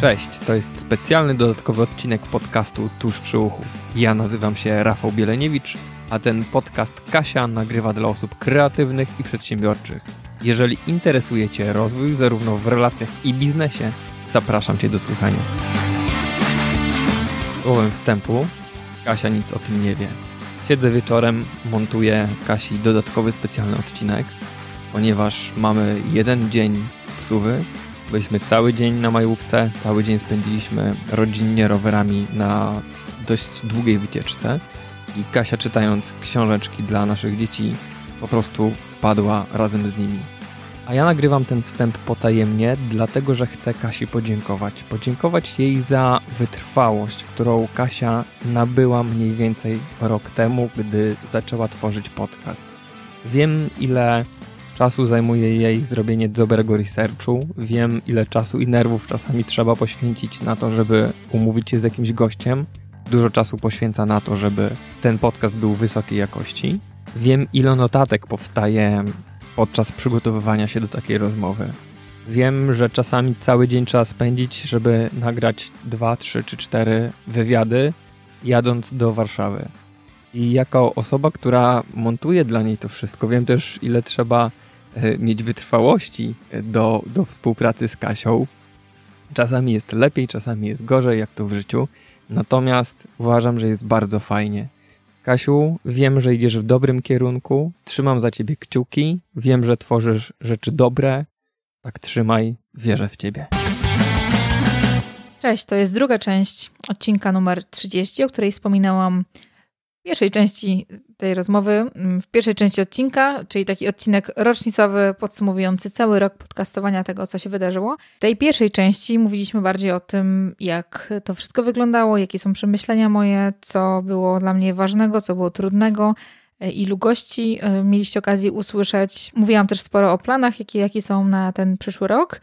[0.00, 3.64] Cześć, to jest specjalny dodatkowy odcinek podcastu Tuż przy uchu.
[3.96, 5.78] Ja nazywam się Rafał Bieleniewicz,
[6.10, 10.02] a ten podcast Kasia nagrywa dla osób kreatywnych i przedsiębiorczych.
[10.42, 13.92] Jeżeli interesuje Cię rozwój zarówno w relacjach i biznesie,
[14.32, 15.38] zapraszam Cię do słuchania.
[17.62, 18.46] Słowem wstępu,
[19.04, 20.08] Kasia nic o tym nie wie.
[20.68, 24.26] Siedzę wieczorem, montuję Kasi dodatkowy specjalny odcinek,
[24.92, 26.84] ponieważ mamy jeden dzień
[27.18, 27.64] psuwy,
[28.10, 32.72] Byliśmy cały dzień na majówce, cały dzień spędziliśmy rodzinnie rowerami na
[33.28, 34.60] dość długiej wycieczce
[35.16, 37.74] i Kasia czytając książeczki dla naszych dzieci
[38.20, 40.18] po prostu padła razem z nimi.
[40.86, 44.82] A ja nagrywam ten wstęp potajemnie, dlatego że chcę Kasi podziękować.
[44.82, 52.64] Podziękować jej za wytrwałość, którą Kasia nabyła mniej więcej rok temu, gdy zaczęła tworzyć podcast.
[53.24, 54.24] Wiem, ile
[54.80, 57.48] czasu zajmuje jej zrobienie dobrego researchu.
[57.58, 62.12] Wiem, ile czasu i nerwów czasami trzeba poświęcić na to, żeby umówić się z jakimś
[62.12, 62.66] gościem.
[63.10, 64.70] Dużo czasu poświęca na to, żeby
[65.00, 66.80] ten podcast był wysokiej jakości.
[67.16, 69.04] Wiem, ile notatek powstaje
[69.56, 71.72] podczas przygotowywania się do takiej rozmowy.
[72.28, 77.92] Wiem, że czasami cały dzień trzeba spędzić, żeby nagrać dwa, trzy czy cztery wywiady,
[78.44, 79.68] jadąc do Warszawy.
[80.34, 84.50] I jako osoba, która montuje dla niej to wszystko, wiem też, ile trzeba
[85.18, 88.46] mieć wytrwałości do, do współpracy z Kasią.
[89.34, 91.88] Czasami jest lepiej, czasami jest gorzej, jak to w życiu.
[92.30, 94.68] Natomiast uważam, że jest bardzo fajnie.
[95.22, 97.72] Kasiu, wiem, że idziesz w dobrym kierunku.
[97.84, 99.20] Trzymam za ciebie kciuki.
[99.36, 101.24] Wiem, że tworzysz rzeczy dobre.
[101.82, 103.46] Tak trzymaj, wierzę w ciebie.
[105.42, 109.24] Cześć, to jest druga część odcinka numer 30, o której wspominałam
[110.02, 116.18] pierwszej części tej rozmowy, mm, w pierwszej części odcinka, czyli taki odcinek rocznicowy podsumowujący cały
[116.18, 117.96] rok podcastowania tego, co się wydarzyło.
[118.16, 123.08] W tej pierwszej części mówiliśmy bardziej o tym, jak to wszystko wyglądało, jakie są przemyślenia
[123.08, 126.14] moje, co było dla mnie ważnego, co było trudnego,
[126.60, 129.32] e, ilu gości e, mieliście okazję usłyszeć.
[129.34, 132.40] Mówiłam też sporo o planach, jakie, jakie są na ten przyszły rok.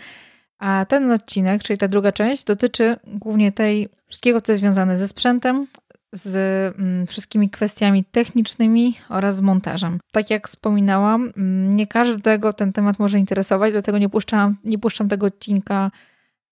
[0.59, 5.07] A ten odcinek, czyli ta druga część, dotyczy głównie tej wszystkiego, co jest związane ze
[5.07, 5.67] sprzętem,
[6.11, 6.35] z
[6.79, 9.99] mm, wszystkimi kwestiami technicznymi oraz z montażem.
[10.11, 15.09] Tak jak wspominałam, mm, nie każdego ten temat może interesować, dlatego nie puszczam, nie puszczam
[15.09, 15.91] tego odcinka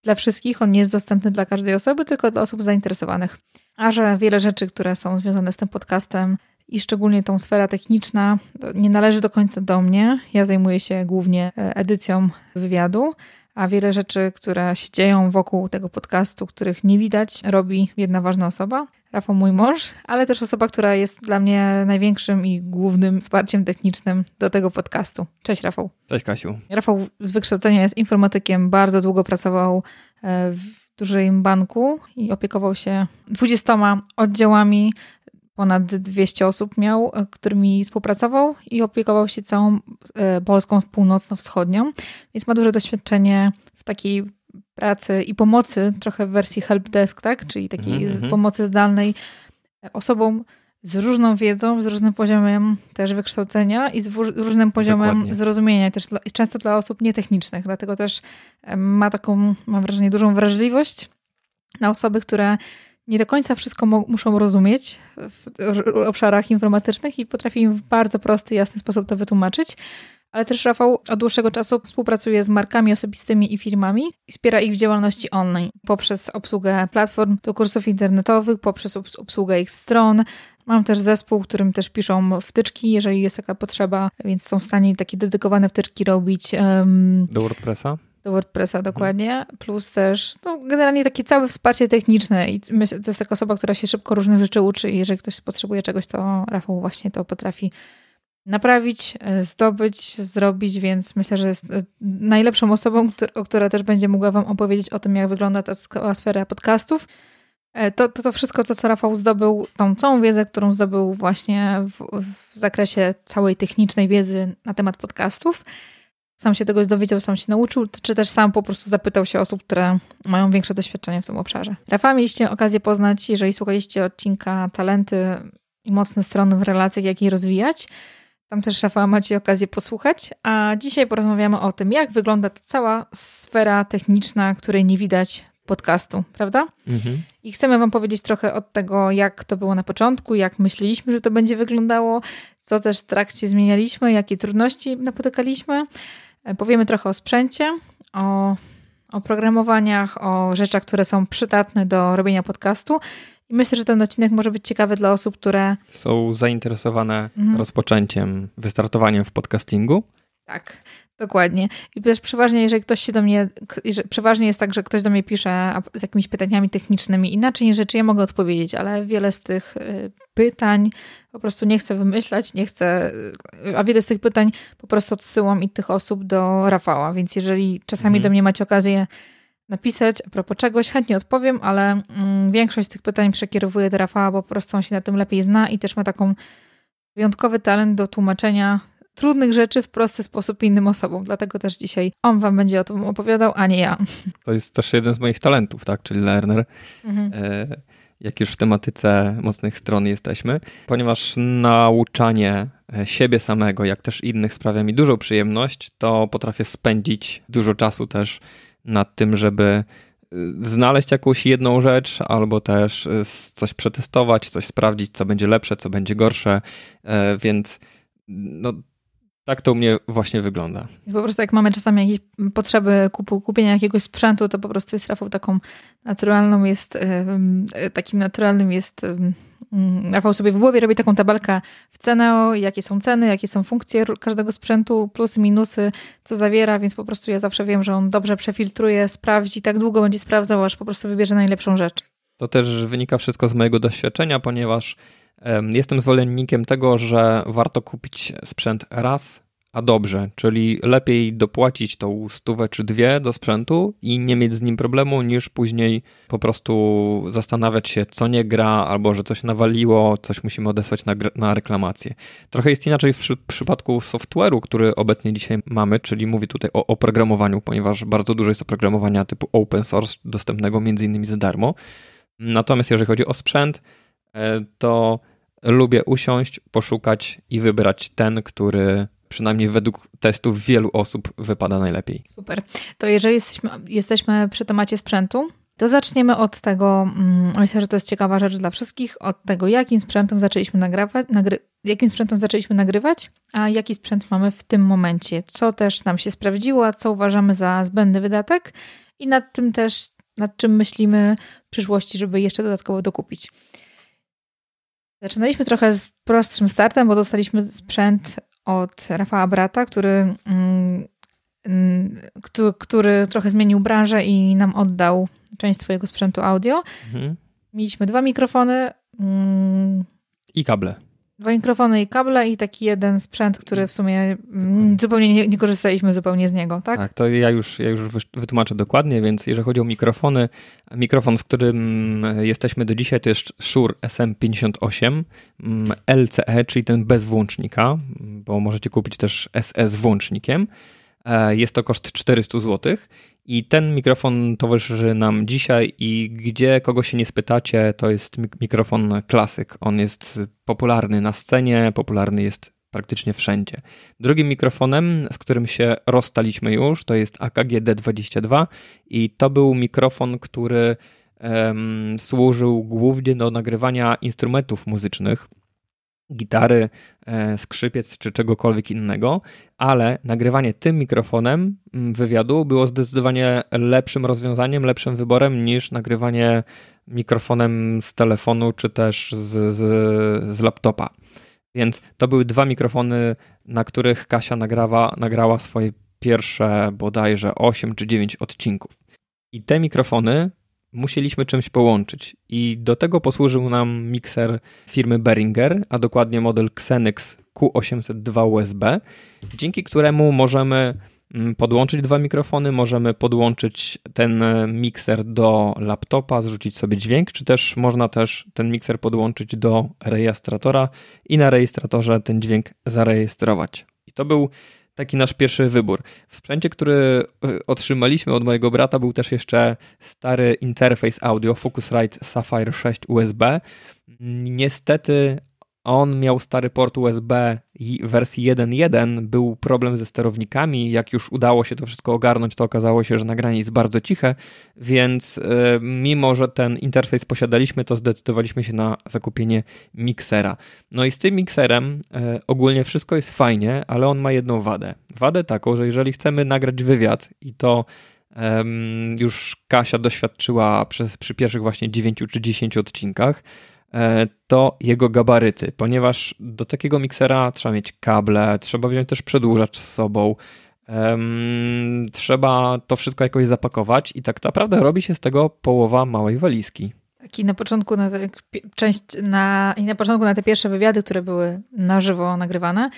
[0.04, 0.62] dla wszystkich.
[0.62, 3.38] On nie jest dostępny dla każdej osoby, tylko dla osób zainteresowanych.
[3.78, 6.38] A że wiele rzeczy, które są związane z tym podcastem
[6.68, 8.38] i szczególnie tą sfera techniczna,
[8.76, 10.20] nie należy do końca do mnie.
[10.34, 13.14] Ja zajmuję się głównie e, edycją wywiadu,
[13.56, 18.48] a wiele rzeczy, które się dzieją wokół tego podcastu, których nie widać, robi jedna ważna
[18.48, 18.88] osoba.
[19.12, 24.24] Rafał, mój mąż, ale też osoba, która jest dla mnie największym i głównym wsparciem technicznym
[24.40, 25.26] do tego podcastu.
[25.44, 25.90] Cześć Rafał.
[26.08, 26.60] Cześć Kasiu.
[26.70, 29.84] Rafał z wykształcenia jest informatykiem, bardzo długo pracował
[30.24, 30.60] e, w
[30.98, 34.94] dużym banku i opiekował się 20 oddziałami.
[35.56, 39.80] Ponad 200 osób miał, e, którymi współpracował i opiekował się całą
[40.16, 41.92] e, Polską północno-wschodnią,
[42.34, 44.24] więc ma duże doświadczenie w takiej
[44.76, 47.48] pracy i pomocy, trochę w wersji helpdesk, tak?
[47.48, 48.30] Czyli takiej mm -hmm.
[48.30, 49.14] pomocy zdalnej
[49.94, 50.44] osobom
[50.82, 55.36] z różną wiedzą, z różnym poziomem też wykształcenia i z różnym poziomem Dokładnie.
[55.36, 57.64] zrozumienia, też dla, często dla osób nietechnicznych.
[57.64, 58.22] Dlatego też
[58.78, 61.10] ma taką, mam wrażenie, dużą wrażliwość
[61.82, 62.58] na osoby, które
[63.08, 65.48] nie do końca wszystko muszą rozumieć w
[66.08, 69.78] obszarach informatycznych i potrafi im w bardzo prosty, jasny sposób to wytłumaczyć
[70.36, 74.74] ale też Rafał od dłuższego czasu współpracuje z markami osobistymi i firmami i wspiera ich
[74.74, 80.24] w działalności online poprzez obsługę platform do kursów internetowych, poprzez obsługę ich stron.
[80.66, 84.96] Mam też zespół, którym też piszą wtyczki, jeżeli jest taka potrzeba, więc są w stanie
[84.96, 86.54] takie dedykowane wtyczki robić.
[86.54, 87.98] Um, do WordPressa?
[88.26, 93.20] Do WordPressa dokładnie, plus też no, generalnie takie całe wsparcie techniczne i myślę, to jest
[93.20, 96.82] taka osoba, która się szybko różnych rzeczy uczy i jeżeli ktoś potrzebuje czegoś, to Rafał
[96.82, 97.72] właśnie to potrafi
[98.46, 103.12] naprawić, e, zdobyć, zrobić, więc myślę, że jest e, najlepszą osobą,
[103.46, 105.74] która też będzie mogła Wam opowiedzieć o tym, jak wygląda ta
[106.14, 107.08] sfera podcastów.
[107.74, 111.82] E, to, to, to wszystko, to co Rafał zdobył, tą całą wiedzę, którą zdobył właśnie
[111.84, 112.22] w,
[112.54, 115.64] w zakresie całej technicznej wiedzy na temat podcastów.
[116.38, 119.64] Sam się tego dowiedział, sam się nauczył, czy też sam po prostu zapytał się osób,
[119.64, 121.76] które mają większe doświadczenie w tym obszarze.
[121.88, 125.38] Rafała mieliście okazję poznać, jeżeli słuchaliście odcinka Talenty
[125.84, 127.88] i mocne strony w relacjach, jak je rozwijać.
[128.50, 130.34] Tam też Rafała macie okazję posłuchać.
[130.44, 136.24] A dzisiaj porozmawiamy o tym, jak wygląda ta cała sfera techniczna, której nie widać podcastu,
[136.34, 136.68] prawda?
[136.88, 137.22] Mhm.
[137.44, 141.22] I chcemy Wam powiedzieć trochę od tego, jak to było na początku, jak myśleliśmy, że
[141.22, 142.22] to będzie wyglądało,
[142.62, 145.86] co też w trakcie zmienialiśmy, jakie trudności napotykaliśmy.
[146.58, 147.80] Powiemy trochę o sprzęcie,
[148.14, 148.56] o,
[149.12, 153.00] o programowaniach, o rzeczach, które są przydatne do robienia podcastu.
[153.50, 157.58] I myślę, że ten odcinek może być ciekawy dla osób, które są zainteresowane mhm.
[157.58, 160.04] rozpoczęciem, wystartowaniem w podcastingu.
[160.46, 160.78] Tak.
[161.18, 161.68] Dokładnie.
[161.96, 163.50] I też przeważnie, jeżeli ktoś się do mnie,
[164.10, 167.98] przeważnie jest tak, że ktoś do mnie pisze z jakimiś pytaniami technicznymi, inaczej niż rzeczy
[167.98, 170.90] ja mogę odpowiedzieć, ale wiele z tych y, pytań
[171.32, 173.12] po prostu nie chcę wymyślać, nie chcę,
[173.68, 177.36] y, a wiele z tych pytań po prostu odsyłam i tych osób do Rafała, więc
[177.36, 178.24] jeżeli czasami mhm.
[178.24, 179.08] do mnie macie okazję
[179.70, 184.44] napisać a propos czegoś, chętnie odpowiem, ale mm, większość tych pytań przekierowuję do Rafała, bo
[184.44, 186.34] po prostu on się na tym lepiej zna i też ma taką
[187.16, 191.24] wyjątkowy talent do tłumaczenia trudnych rzeczy w prosty sposób innym osobom.
[191.24, 193.98] Dlatego też dzisiaj on wam będzie o tym opowiadał, a nie ja.
[194.46, 196.04] To jest też jeden z moich talentów, tak?
[196.04, 196.66] Czyli learner.
[197.06, 197.32] Mhm.
[197.34, 197.68] E,
[198.22, 202.68] jak już w tematyce mocnych stron jesteśmy, ponieważ nauczanie
[202.98, 208.08] e, siebie samego, jak też innych sprawia mi dużą przyjemność, to potrafię spędzić dużo czasu
[208.08, 208.40] też
[208.86, 209.84] nad tym, żeby e,
[210.62, 213.08] znaleźć jakąś jedną rzecz, albo też
[213.54, 216.62] coś przetestować, coś sprawdzić, co będzie lepsze, co będzie gorsze,
[217.42, 217.80] więc
[218.28, 218.74] no,
[219.46, 220.88] tak to u mnie właśnie wygląda.
[221.14, 225.08] Po prostu jak mamy czasami jakieś potrzeby kupu, kupienia jakiegoś sprzętu, to po prostu jest
[225.08, 225.60] Rafał taką
[226.04, 226.98] naturalną jest,
[227.94, 231.62] takim naturalnym jest mm, Rafał sobie w głowie robi taką tabelkę
[231.92, 235.92] w cenę, jakie są ceny, jakie są funkcje każdego sprzętu, plusy, minusy,
[236.24, 240.02] co zawiera, więc po prostu ja zawsze wiem, że on dobrze przefiltruje, sprawdzi, tak długo
[240.02, 242.04] będzie sprawdzał, aż po prostu wybierze najlepszą rzecz.
[242.38, 244.96] To też wynika wszystko z mojego doświadczenia, ponieważ
[245.74, 249.46] Jestem zwolennikiem tego, że warto kupić sprzęt raz,
[249.76, 254.62] a dobrze, czyli lepiej dopłacić tą stówę czy dwie do sprzętu i nie mieć z
[254.62, 260.18] nim problemu, niż później po prostu zastanawiać się, co nie gra, albo że coś nawaliło,
[260.18, 262.14] coś musimy odesłać na, na reklamację.
[262.50, 266.88] Trochę jest inaczej w przy, przypadku software'u, który obecnie dzisiaj mamy, czyli mówię tutaj o
[266.88, 271.74] oprogramowaniu, ponieważ bardzo dużo jest oprogramowania typu open source, dostępnego między innymi za darmo.
[272.40, 273.82] Natomiast jeżeli chodzi o sprzęt,
[274.34, 275.20] e, to
[275.66, 282.24] lubię usiąść, poszukać i wybrać ten, który przynajmniej według testów wielu osób wypada najlepiej.
[282.36, 282.62] Super.
[282.98, 287.96] To jeżeli jesteśmy, jesteśmy przy temacie sprzętu, to zaczniemy od tego, mm, myślę, że to
[287.96, 292.76] jest ciekawa rzecz dla wszystkich, od tego, jakim sprzętem zaczęliśmy nagrywać, nagry, jakim sprzętem zaczęliśmy
[292.76, 297.56] nagrywać, a jaki sprzęt mamy w tym momencie, co też nam się sprawdziło, co uważamy
[297.56, 298.74] za zbędny wydatek
[299.20, 300.08] i nad tym też,
[300.38, 301.36] nad czym myślimy
[301.68, 303.52] w przyszłości, żeby jeszcze dodatkowo dokupić.
[305.26, 308.36] Zaczynaliśmy trochę z prostszym startem, bo dostaliśmy sprzęt
[308.66, 311.08] od Rafała Brata, który, mm,
[312.42, 315.28] który, który trochę zmienił branżę i nam oddał
[315.58, 316.84] część swojego sprzętu audio.
[317.06, 317.36] Mhm.
[317.74, 318.92] Mieliśmy dwa mikrofony.
[319.20, 320.04] Mm,
[320.56, 320.96] I kable.
[321.40, 325.58] Dwa mikrofony i kable i taki jeden sprzęt, który w sumie mm, zupełnie nie, nie,
[325.58, 326.98] korzystaliśmy zupełnie z niego, tak?
[326.98, 328.02] Tak, to ja już, ja już
[328.34, 330.50] wytłumaczę dokładnie, więc jeżeli chodzi o mikrofony,
[330.96, 335.24] mikrofon, z którym jesteśmy do dzisiaj to jest Shure SM58
[335.64, 339.50] mm, LCE, czyli ten bez włącznika, bo możecie kupić też
[339.86, 340.68] z włącznikiem.
[341.26, 342.98] E, jest to koszt 400 zł
[343.46, 349.22] i ten mikrofon towarzyszy nam dzisiaj i gdzie kogo się nie spytacie, to jest mikrofon
[349.28, 349.78] klasyk.
[349.82, 353.82] On jest popularny na scenie, popularny jest praktycznie wszędzie.
[354.20, 358.68] Drugim mikrofonem, z którym się rozstaliśmy już, to jest AKG D22
[359.08, 360.96] i to był mikrofon, który
[361.42, 365.48] um, służył głównie do nagrywania instrumentów muzycznych
[366.34, 366.90] gitary,
[367.26, 369.42] e, skrzypiec czy czegokolwiek innego,
[369.78, 376.64] ale nagrywanie tym mikrofonem mm, wywiadu było zdecydowanie lepszym rozwiązaniem, lepszym wyborem niż nagrywanie
[377.08, 381.10] mikrofonem z telefonu czy też z, z, z laptopa.
[381.76, 388.08] Więc to były dwa mikrofony, na których Kasia nagrawa, nagrała swoje pierwsze bodajże 8 czy
[388.08, 389.00] 9 odcinków.
[389.52, 390.52] I te mikrofony
[390.96, 392.36] musieliśmy czymś połączyć.
[392.50, 394.60] I do tego posłużył nam mikser
[394.90, 399.02] firmy Behringer, a dokładnie model Xenix Q802 USB,
[399.58, 400.94] dzięki któremu możemy
[401.34, 407.46] mm, podłączyć dwa mikrofony, możemy podłączyć ten e, mikser do laptopa, zrzucić sobie dźwięk, czy
[407.46, 410.90] też można też ten mikser podłączyć do rejestratora
[411.30, 413.86] i na rejestratorze ten dźwięk zarejestrować.
[414.08, 414.50] I to był
[414.96, 416.02] taki nasz pierwszy wybór.
[416.28, 422.26] W sprzęcie, który e, otrzymaliśmy od mojego brata, był też jeszcze stary interfejs audio Focusrite
[422.26, 423.62] Sapphire 6 USB.
[424.20, 425.40] Niestety
[425.84, 427.60] on miał stary port USB
[428.04, 430.92] wersji 1.1, był problem ze sterownikami.
[430.92, 434.36] Jak już udało się to wszystko ogarnąć, to okazało się, że nagranie jest bardzo ciche,
[434.78, 435.42] więc e,
[435.82, 439.64] mimo, że ten interfejs posiadaliśmy, to zdecydowaliśmy się na zakupienie
[439.94, 440.58] miksera.
[440.92, 444.94] No i z tym mikserem e, ogólnie wszystko jest fajnie, ale on ma jedną wadę.
[445.18, 447.86] Wadę taką, że jeżeli chcemy nagrać wywiad i to
[449.20, 453.44] już Kasia doświadczyła przez, przy pierwszych właśnie 9 czy 10 odcinkach,
[454.48, 459.94] to jego gabaryty, ponieważ do takiego miksera trzeba mieć kable, trzeba wziąć też przedłużacz z
[459.94, 460.36] sobą,
[462.12, 466.94] trzeba to wszystko jakoś zapakować i tak naprawdę robi się z tego połowa małej walizki.
[467.22, 468.30] Taki na początku na te,
[468.76, 472.90] część na, i na początku na te pierwsze wywiady, które były na żywo nagrywane,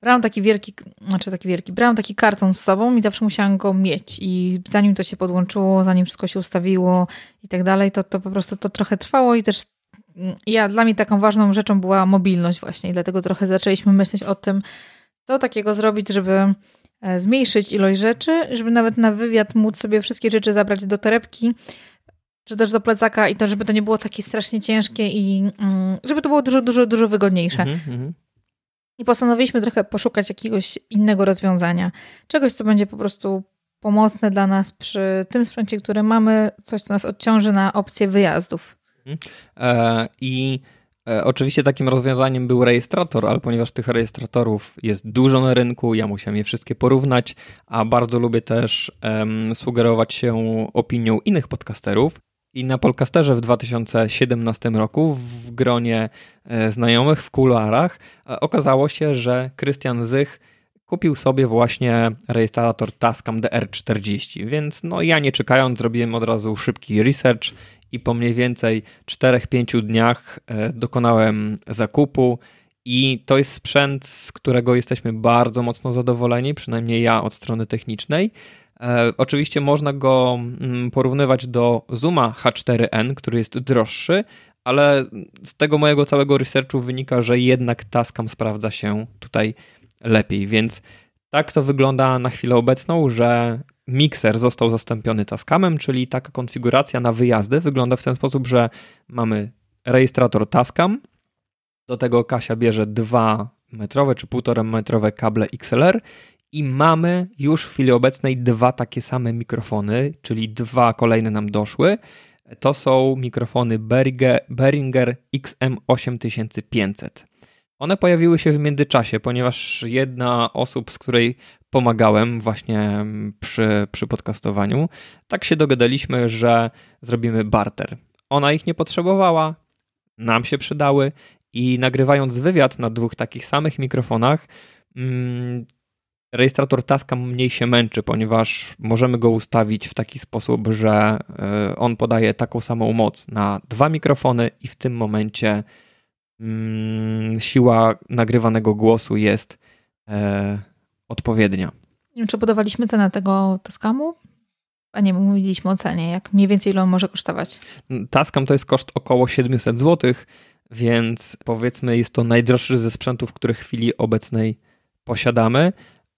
[0.00, 0.74] brałam taki wielki,
[1.08, 4.94] znaczy taki wielki, brałam taki karton z sobą i zawsze musiałam go mieć i zanim
[4.94, 7.06] to się podłączyło, zanim wszystko się ustawiło
[7.42, 9.62] i tak dalej, to, to po prostu to trochę trwało i też
[10.46, 14.34] ja, dla mnie taką ważną rzeczą była mobilność właśnie i dlatego trochę zaczęliśmy myśleć o
[14.34, 14.62] tym,
[15.24, 16.54] co takiego zrobić, żeby
[17.00, 21.54] e, zmniejszyć ilość rzeczy, żeby nawet na wywiad móc sobie wszystkie rzeczy zabrać do torebki,
[22.44, 25.96] czy też do plecaka i to, żeby to nie było takie strasznie ciężkie i mm,
[26.04, 27.62] żeby to było dużo, dużo, dużo wygodniejsze.
[27.62, 28.12] Mm -hmm.
[28.98, 31.90] I postanowiliśmy trochę poszukać jakiegoś innego rozwiązania.
[32.26, 33.42] Czegoś, co będzie po prostu
[33.80, 38.76] pomocne dla nas przy tym sprzęcie, który mamy, coś, co nas odciąży na opcję wyjazdów.
[39.06, 39.18] Mhm.
[39.56, 40.60] E, I
[41.08, 46.06] e, oczywiście takim rozwiązaniem był rejestrator, ale ponieważ tych rejestratorów jest dużo na rynku, ja
[46.06, 48.92] musiałem je wszystkie porównać, a bardzo lubię też
[49.54, 52.18] sugerować się opinią innych podcasterów,
[52.54, 56.10] i na Polcasterze w 2017 roku w gronie
[56.44, 60.40] e, znajomych w kuluarach okazało się, że Krystian Zych
[60.86, 67.02] kupił sobie właśnie rejestrator Tascam DR40, więc no ja nie czekając zrobiłem od razu szybki
[67.02, 67.42] research
[67.92, 72.38] i po mniej więcej 4-5 dniach e, dokonałem zakupu
[72.84, 78.30] i to jest sprzęt, z którego jesteśmy bardzo mocno zadowoleni, przynajmniej ja od strony technicznej.
[78.80, 84.24] E, oczywiście można go mm, porównywać do Zuma H4n, który jest droższy,
[84.64, 85.04] ale
[85.42, 89.54] z tego mojego całego researchu wynika, że jednak Tascam sprawdza się tutaj
[90.00, 90.82] lepiej, więc
[91.30, 97.12] tak to wygląda na chwilę obecną, że mikser został zastąpiony Tascamem, czyli taka konfiguracja na
[97.12, 98.70] wyjazdy wygląda w ten sposób, że
[99.08, 99.52] mamy
[99.86, 101.00] rejestrator Tascam,
[101.88, 106.00] do tego Kasia bierze 2 metrowe czy 1,5 metrowe kable XLR
[106.52, 111.98] i mamy już w chwili obecnej dwa takie same mikrofony, czyli dwa kolejne nam doszły.
[112.60, 113.78] To są mikrofony
[114.48, 117.31] Behringer XM8500.
[117.82, 121.36] One pojawiły się w międzyczasie, ponieważ jedna osób, z której
[121.70, 123.04] pomagałem właśnie
[123.40, 124.88] przy, przy podcastowaniu,
[125.28, 126.70] tak się dogadaliśmy, że
[127.00, 127.96] zrobimy barter.
[128.30, 129.54] Ona ich nie potrzebowała,
[130.18, 131.12] nam się przydały
[131.52, 134.46] i nagrywając wywiad na dwóch takich samych mikrofonach,
[134.96, 135.66] mm,
[136.32, 141.96] rejestrator taska mniej się męczy, ponieważ możemy go ustawić w taki sposób, że e, on
[141.96, 145.64] podaje taką samą moc na dwa mikrofony i w tym momencie
[146.42, 149.58] mm, siła nagrywanego głosu jest
[150.08, 150.58] e,
[151.08, 151.72] odpowiednia.
[152.16, 154.14] Nie wiem, czy podawaliśmy cenę tego Tascamu?
[154.92, 156.10] A nie, mówiliśmy o cenie.
[156.10, 157.60] Jak mniej więcej ile on może kosztować?
[158.10, 160.14] Tascam to jest koszt około 700 zł,
[160.70, 164.58] więc powiedzmy jest to najdroższy ze sprzętów, które w chwili obecnej
[165.04, 165.72] posiadamy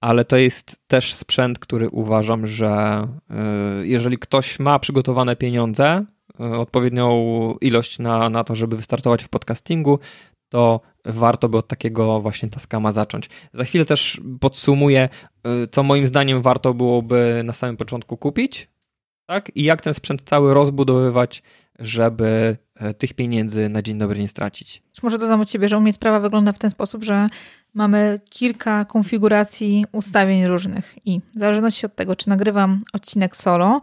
[0.05, 2.69] ale to jest też sprzęt, który uważam, że
[3.31, 6.05] e, jeżeli ktoś ma przygotowane pieniądze,
[6.39, 9.99] odpowiednią ilość na, na to, żeby wystartować w podcastingu,
[10.49, 13.31] to warto by od takiego właśnie taskama zacząć.
[13.53, 15.09] Za chwilę też podsumuję,
[15.45, 18.69] e, co moim zdaniem warto byłoby na samym początku kupić,
[19.27, 19.51] tak?
[19.55, 21.43] I jak ten sprzęt cały rozbudowywać,
[21.79, 22.57] żeby
[22.99, 24.83] tych pieniędzy na dzień dobry nie stracić.
[25.03, 27.29] Może dodam od siebie, że u mnie sprawa wygląda w ten sposób, że
[27.75, 33.81] mamy kilka konfiguracji ustawień różnych i w zależności od tego, czy nagrywam odcinek solo,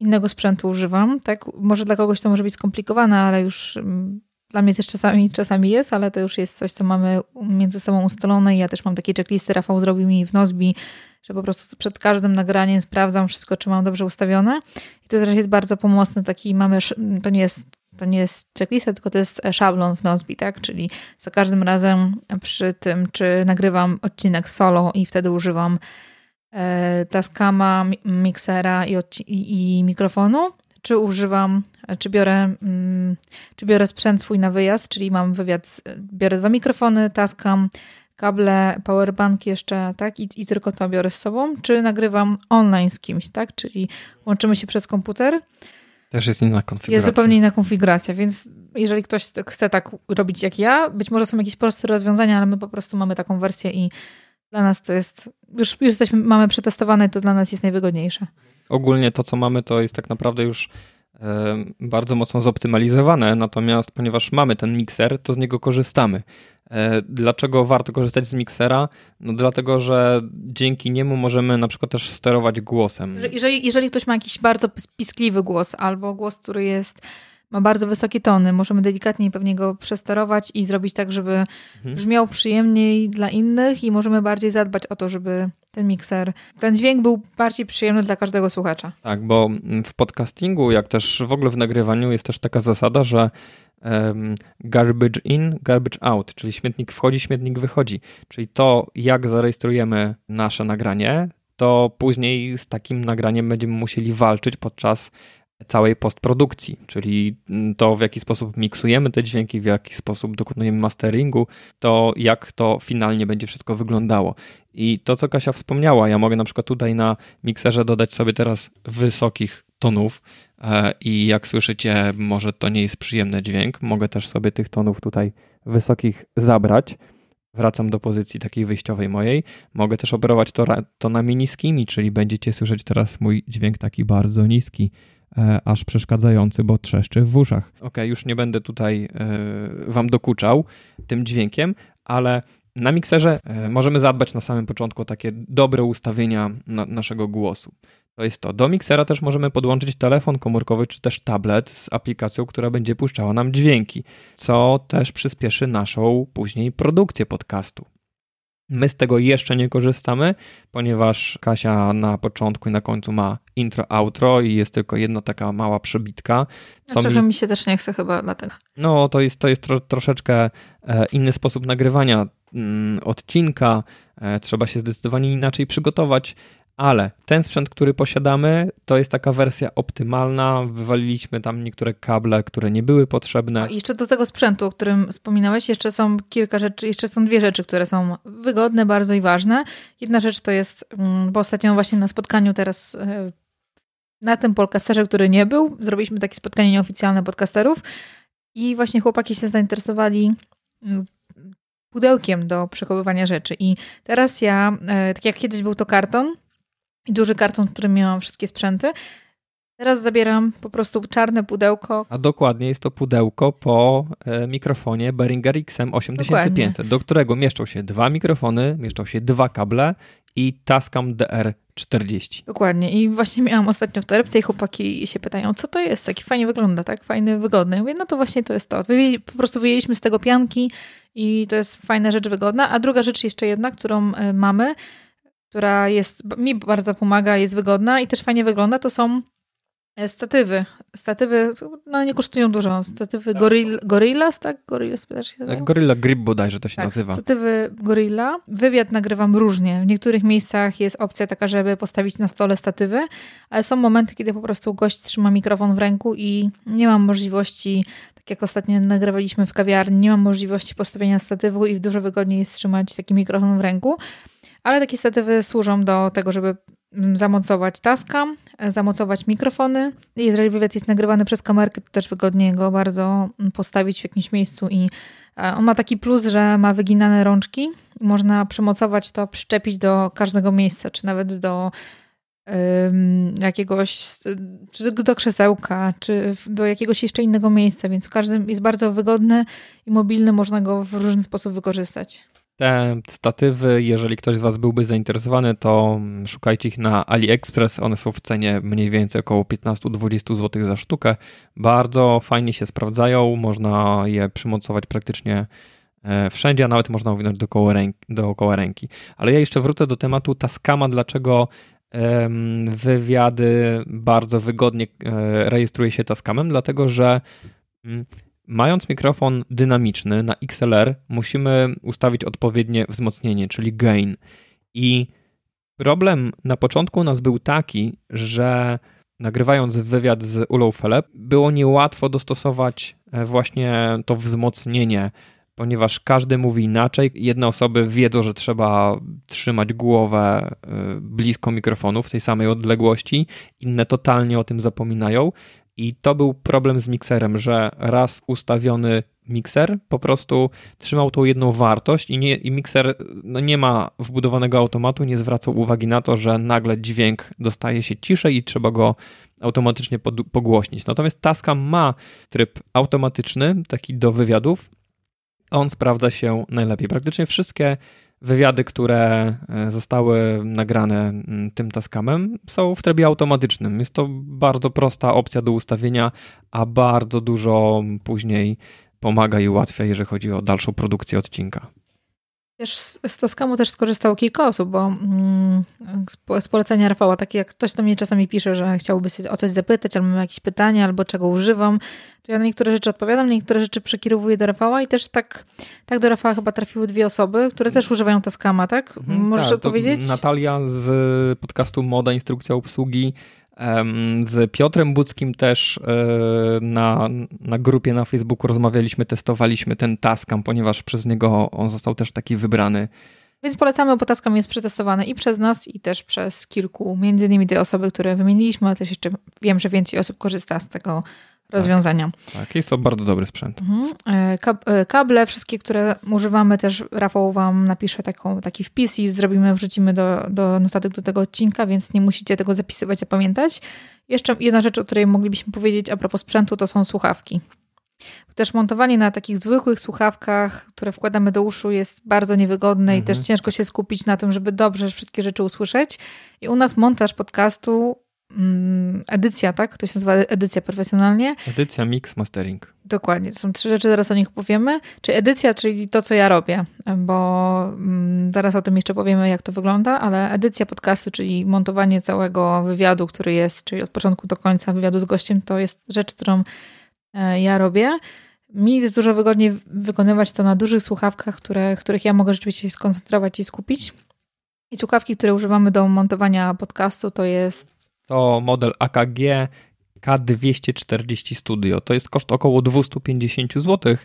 [0.00, 1.44] innego sprzętu używam, tak?
[1.54, 5.70] Może dla kogoś to może być skomplikowane, ale już mm, dla mnie też czasami, czasami
[5.70, 9.14] jest, ale to już jest coś, co mamy między sobą ustalone ja też mam takie
[9.14, 10.74] checklisty, Rafał zrobił mi w Nozbi,
[11.22, 14.60] że po prostu przed każdym nagraniem sprawdzam wszystko, czy mam dobrze ustawione
[15.04, 16.78] i to też jest bardzo pomocne, taki mamy,
[17.22, 20.60] to nie jest to nie jest checklista, tylko to jest szablon w Nozbi, tak?
[20.60, 25.78] Czyli za każdym razem przy tym, czy nagrywam odcinek solo i wtedy używam
[26.52, 30.50] e, taskama, miksera i, i, mikrofonu,
[30.82, 31.62] czy używam,
[31.98, 33.16] czy biorę, mm,
[33.56, 35.80] czy biorę sprzęt swój na wyjazd, czyli mam wywiad,
[36.12, 37.68] biorę dwa mikrofony, taskam,
[38.16, 40.20] kable, powerbank jeszcze, tak?
[40.20, 43.54] I, I tylko to biorę z sobą, czy nagrywam online z kimś, tak?
[43.54, 43.88] Czyli
[44.26, 45.40] łączymy się przez komputer
[46.10, 46.94] też jest inna konfiguracja.
[46.94, 51.36] Jest zupełnie inna konfiguracja, więc jeżeli ktoś chce tak robić jak ja, być może są
[51.36, 53.90] jakieś proste rozwiązania, ale my po prostu mamy taką wersję i
[54.50, 58.26] dla nas to jest, już, już jesteśmy, mamy przetestowane, to dla nas jest najwygodniejsze.
[58.68, 60.68] Ogólnie to, co mamy, to jest tak naprawdę już
[61.80, 66.22] bardzo mocno zoptymalizowane, natomiast ponieważ mamy ten mikser, to z niego korzystamy.
[66.70, 68.88] E, dlaczego warto korzystać z miksera?
[69.20, 73.18] No dlatego, że dzięki niemu możemy na przykład też sterować głosem.
[73.32, 77.02] Jeżeli, jeżeli ktoś ma jakiś bardzo piskliwy głos albo głos, który jest
[77.50, 78.52] ma bardzo wysokie tony.
[78.52, 81.44] Możemy delikatnie pewnie go przesterować i zrobić tak, żeby
[81.76, 81.94] mhm.
[81.94, 87.02] brzmiał przyjemniej dla innych i możemy bardziej zadbać o to, żeby ten mikser, ten dźwięk
[87.02, 88.92] był bardziej przyjemny dla każdego słuchacza.
[89.02, 89.48] Tak, bo
[89.84, 93.30] w podcastingu, jak też w ogóle w nagrywaniu jest też taka zasada, że
[94.60, 98.00] garbage in, garbage out, czyli śmietnik wchodzi, śmietnik wychodzi.
[98.28, 105.10] Czyli to, jak zarejestrujemy nasze nagranie, to później z takim nagraniem będziemy musieli walczyć podczas
[105.68, 107.36] całej postprodukcji, czyli
[107.76, 111.46] to w jaki sposób miksujemy te dźwięki, w jaki sposób dokonujemy masteringu,
[111.78, 114.34] to jak to finalnie będzie wszystko wyglądało.
[114.74, 118.70] I to, co Kasia wspomniała, ja mogę na przykład tutaj na mikserze dodać sobie teraz
[118.84, 120.22] wysokich tonów
[120.62, 125.00] e, i jak słyszycie, może to nie jest przyjemny dźwięk, mogę też sobie tych tonów
[125.00, 125.32] tutaj
[125.66, 126.98] wysokich zabrać.
[127.54, 129.44] Wracam do pozycji takiej wyjściowej mojej.
[129.74, 130.64] Mogę też operować to,
[130.98, 134.90] tonami niskimi, czyli będziecie słyszeć teraz mój dźwięk taki bardzo niski
[135.38, 137.72] E, aż przeszkadzający, bo trzeszczy w uszach.
[137.80, 140.64] Ok, już nie będę tutaj e, Wam dokuczał
[141.06, 142.42] tym dźwiękiem, ale
[142.76, 147.72] na mikserze e, możemy zadbać na samym początku o takie dobre ustawienia na naszego głosu.
[148.14, 148.52] To jest to.
[148.52, 153.32] Do miksera też możemy podłączyć telefon komórkowy czy też tablet z aplikacją, która będzie puszczała
[153.32, 154.04] nam dźwięki,
[154.36, 157.84] co też przyspieszy naszą później produkcję podcastu.
[158.70, 160.34] My z tego jeszcze nie korzystamy,
[160.70, 165.52] ponieważ Kasia na początku i na końcu ma intro, outro i jest tylko jedna taka
[165.52, 166.46] mała przebitka.
[166.86, 167.26] Co trochę mi...
[167.28, 168.52] mi się też nie chce chyba dlatego.
[168.76, 170.50] No, to jest, to jest tro, troszeczkę
[170.82, 173.82] e, inny sposób nagrywania mm, odcinka.
[174.20, 176.36] E, trzeba się zdecydowanie inaczej przygotować
[176.80, 180.64] ale ten sprzęt, który posiadamy, to jest taka wersja optymalna.
[180.70, 183.66] Wywaliliśmy tam niektóre kable, które nie były potrzebne.
[183.70, 187.40] I jeszcze do tego sprzętu, o którym wspominałeś, jeszcze są kilka rzeczy, jeszcze są dwie
[187.40, 189.64] rzeczy, które są wygodne bardzo i ważne.
[190.00, 193.32] Jedna rzecz to jest, mm, bo ostatnio właśnie na spotkaniu teraz e,
[194.20, 197.78] na tym podcasterze, który nie był, zrobiliśmy takie spotkanie nieoficjalne podcasterów
[198.54, 200.34] i właśnie chłopaki się zainteresowali
[200.82, 201.06] mm,
[201.90, 203.54] pudełkiem do przechowywania rzeczy.
[203.58, 206.34] I teraz ja, e, tak jak kiedyś był to karton,
[207.10, 208.92] i duży karton, w którym miałam wszystkie sprzęty.
[209.76, 212.06] Teraz zabieram po prostu czarne pudełko.
[212.08, 216.90] A dokładnie jest to pudełko po e, mikrofonie Behringer XM 8500, dokładnie.
[216.90, 219.94] do którego mieszczą się dwa mikrofony, mieszczą się dwa kable
[220.36, 222.44] i Tascam DR40.
[222.44, 222.90] Dokładnie.
[222.90, 226.06] I właśnie miałam ostatnio w torebce i chłopaki się pytają, co to jest?
[226.06, 227.04] Taki fajnie wygląda, tak?
[227.04, 227.76] Fajny, wygodny.
[227.76, 228.84] Ja mówię, no to właśnie to jest to.
[229.26, 230.70] Po prostu wyjęliśmy z tego pianki
[231.14, 232.70] i to jest fajna rzecz, wygodna.
[232.70, 234.74] A druga rzecz jeszcze jedna, którą e, mamy,
[235.50, 239.22] która jest, mi bardzo pomaga, jest wygodna i też fajnie wygląda, to są
[239.96, 240.64] e, statywy.
[240.96, 241.50] Statywy,
[241.86, 242.82] no nie kosztują dużo.
[242.82, 243.42] Statywy tak.
[243.42, 244.56] Gorilla, Gorillas, tak?
[244.66, 247.14] Gorillas, się tak, Gorilla Grip bodajże to się tak, nazywa.
[247.14, 248.38] statywy Gorilla.
[248.48, 249.80] Wywiad nagrywam różnie.
[249.82, 253.06] W niektórych miejscach jest opcja taka, żeby postawić na stole statywy,
[253.50, 257.84] ale są momenty, kiedy po prostu gość trzyma mikrofon w ręku i nie mam możliwości,
[258.14, 262.54] tak jak ostatnio nagrywaliśmy w kawiarni, nie mam możliwości postawienia statywu i dużo wygodniej jest
[262.54, 263.96] trzymać taki mikrofon w ręku.
[264.62, 266.56] Ale takie statywy służą do tego, żeby
[266.92, 268.26] mm, zamocować taska,
[268.58, 269.92] e, zamocować mikrofony.
[270.16, 274.32] Jeżeli wywiad jest nagrywany przez kamerkę, to też wygodnie go bardzo mm, postawić w jakimś
[274.32, 274.90] miejscu i
[275.38, 277.68] e, on ma taki plus, że ma wyginane rączki.
[278.00, 281.70] Można przymocować to, przyczepić do każdego miejsca, czy nawet do
[283.38, 284.18] jakiegoś,
[284.70, 289.44] czy do krzesełka, czy do jakiegoś jeszcze innego miejsca, więc w każdym jest bardzo wygodny
[289.86, 292.24] i mobilny, można go w różny sposób wykorzystać.
[292.60, 297.78] Te statywy, jeżeli ktoś z Was byłby zainteresowany, to szukajcie ich na AliExpress.
[297.78, 301.16] One są w cenie mniej więcej około 15-20 zł za sztukę.
[301.56, 305.46] Bardzo fajnie się sprawdzają, można je przymocować praktycznie
[306.02, 308.88] e, wszędzie, a nawet można uwinąć dookoła ręki, dookoła ręki.
[309.16, 311.48] Ale ja jeszcze wrócę do tematu Tascama, dlaczego
[312.70, 317.20] wywiady bardzo wygodnie e, rejestruje się Tascamem, dlatego że
[317.84, 318.06] mm,
[318.46, 324.16] Mając mikrofon dynamiczny na XLR, musimy ustawić odpowiednie wzmocnienie, czyli gain.
[324.74, 325.06] I
[325.76, 328.78] problem na początku nas był taki, że
[329.20, 335.10] nagrywając wywiad z Ulą Felep, było niełatwo dostosować e, właśnie to wzmocnienie,
[335.54, 337.10] ponieważ każdy mówi inaczej.
[337.14, 343.26] Jedne osoby wiedzą, że trzeba trzymać głowę e, blisko mikrofonu w tej samej odległości,
[343.60, 345.32] inne totalnie o tym zapominają.
[345.76, 351.52] I to był problem z mikserem, że raz ustawiony mikser po prostu trzymał tą jedną
[351.52, 356.16] wartość i, nie, i mikser no nie ma wbudowanego automatu, nie zwracał uwagi na to,
[356.16, 358.96] że nagle dźwięk dostaje się ciszej i trzeba go
[359.40, 359.98] automatycznie
[360.32, 360.86] pogłośnić.
[360.86, 361.94] Natomiast Tascam ma
[362.28, 364.70] tryb automatyczny, taki do wywiadów,
[365.50, 366.88] on sprawdza się najlepiej.
[366.88, 367.76] Praktycznie wszystkie
[368.22, 371.12] wywiady, które e, zostały nagrane
[371.54, 373.78] tym taskamem, są w trybie automatycznym.
[373.78, 376.12] Jest to bardzo prosta opcja do ustawienia,
[376.50, 378.56] a bardzo dużo później
[379.00, 381.79] pomaga i ułatwia, jeżeli chodzi o dalszą produkcję odcinka.
[382.60, 382.74] Też
[383.06, 385.64] z Toskamu też skorzystało kilka osób, bo mm,
[386.40, 389.50] z polecenia Rafała, takie jak ktoś do mnie czasami pisze, że chciałby się o coś
[389.50, 391.78] zapytać, albo mam jakieś pytania, albo czego używam,
[392.22, 395.44] to ja na niektóre rzeczy odpowiadam, na niektóre rzeczy przekierowuję do Rafała i też tak,
[395.86, 398.98] tak do Rafała chyba trafiły dwie osoby, które też używają Toskama, tak?
[398.98, 400.08] Mhm, Możesz tak, odpowiedzieć?
[400.08, 403.14] Natalia z podcastu Moda Instrukcja Obsługi
[404.22, 407.08] z Piotrem Budzkim też e, na,
[407.40, 412.36] na grupie na Facebooku rozmawialiśmy, testowaliśmy ten Tascam, ponieważ przez niego on został też taki
[412.36, 412.88] wybrany.
[413.42, 417.46] Więc polecamy, bo Tascam jest przetestowany i przez nas, i też przez kilku, między innymi
[417.46, 419.10] te osoby, które wymieniliśmy, ale też jeszcze
[419.42, 421.02] wiem, że więcej osób korzysta z tego
[421.52, 422.10] rozwiązania.
[422.26, 423.60] Tak, tak, jest to bardzo dobry sprzęt.
[423.60, 423.94] Mhm.
[424.06, 429.54] E, e, kable, wszystkie, które używamy, też Rafał Wam napisze taką, taki wpis i zrobimy,
[429.54, 433.60] wrzucimy do, do notatek do tego odcinka, więc nie musicie tego zapisywać, zapamiętać.
[434.08, 437.40] Jeszcze jedna rzecz, o której moglibyśmy powiedzieć a propos sprzętu, to są słuchawki.
[438.34, 442.98] Też montowanie na takich zwykłych słuchawkach, które wkładamy do uszu, jest bardzo niewygodne mhm.
[442.98, 445.98] i też ciężko się skupić na tym, żeby dobrze wszystkie rzeczy usłyszeć.
[446.40, 447.96] I u nas montaż podcastu
[449.08, 449.78] edycja, tak?
[449.78, 451.36] To się nazywa edycja profesjonalnie.
[451.48, 452.74] Edycja, mix, mastering.
[452.84, 453.32] Dokładnie.
[453.32, 454.80] To są trzy rzeczy, zaraz o nich powiemy.
[455.00, 456.64] Czyli edycja, czyli to, co ja robię,
[456.96, 462.00] bo mm, zaraz o tym jeszcze powiemy, jak to wygląda, ale edycja podcastu, czyli montowanie
[462.00, 466.14] całego wywiadu, który jest, czyli od początku do końca wywiadu z gościem, to jest rzecz,
[466.14, 466.42] którą
[467.14, 467.98] e, ja robię.
[468.54, 472.70] Mi jest dużo wygodniej wykonywać to na dużych słuchawkach, które, których ja mogę rzeczywiście się
[472.70, 473.92] skoncentrować i skupić.
[474.72, 477.79] I słuchawki, które używamy do montowania podcastu, to jest
[478.10, 479.48] to model AKG
[480.00, 481.80] K240 Studio.
[481.80, 483.96] To jest koszt około 250 zł.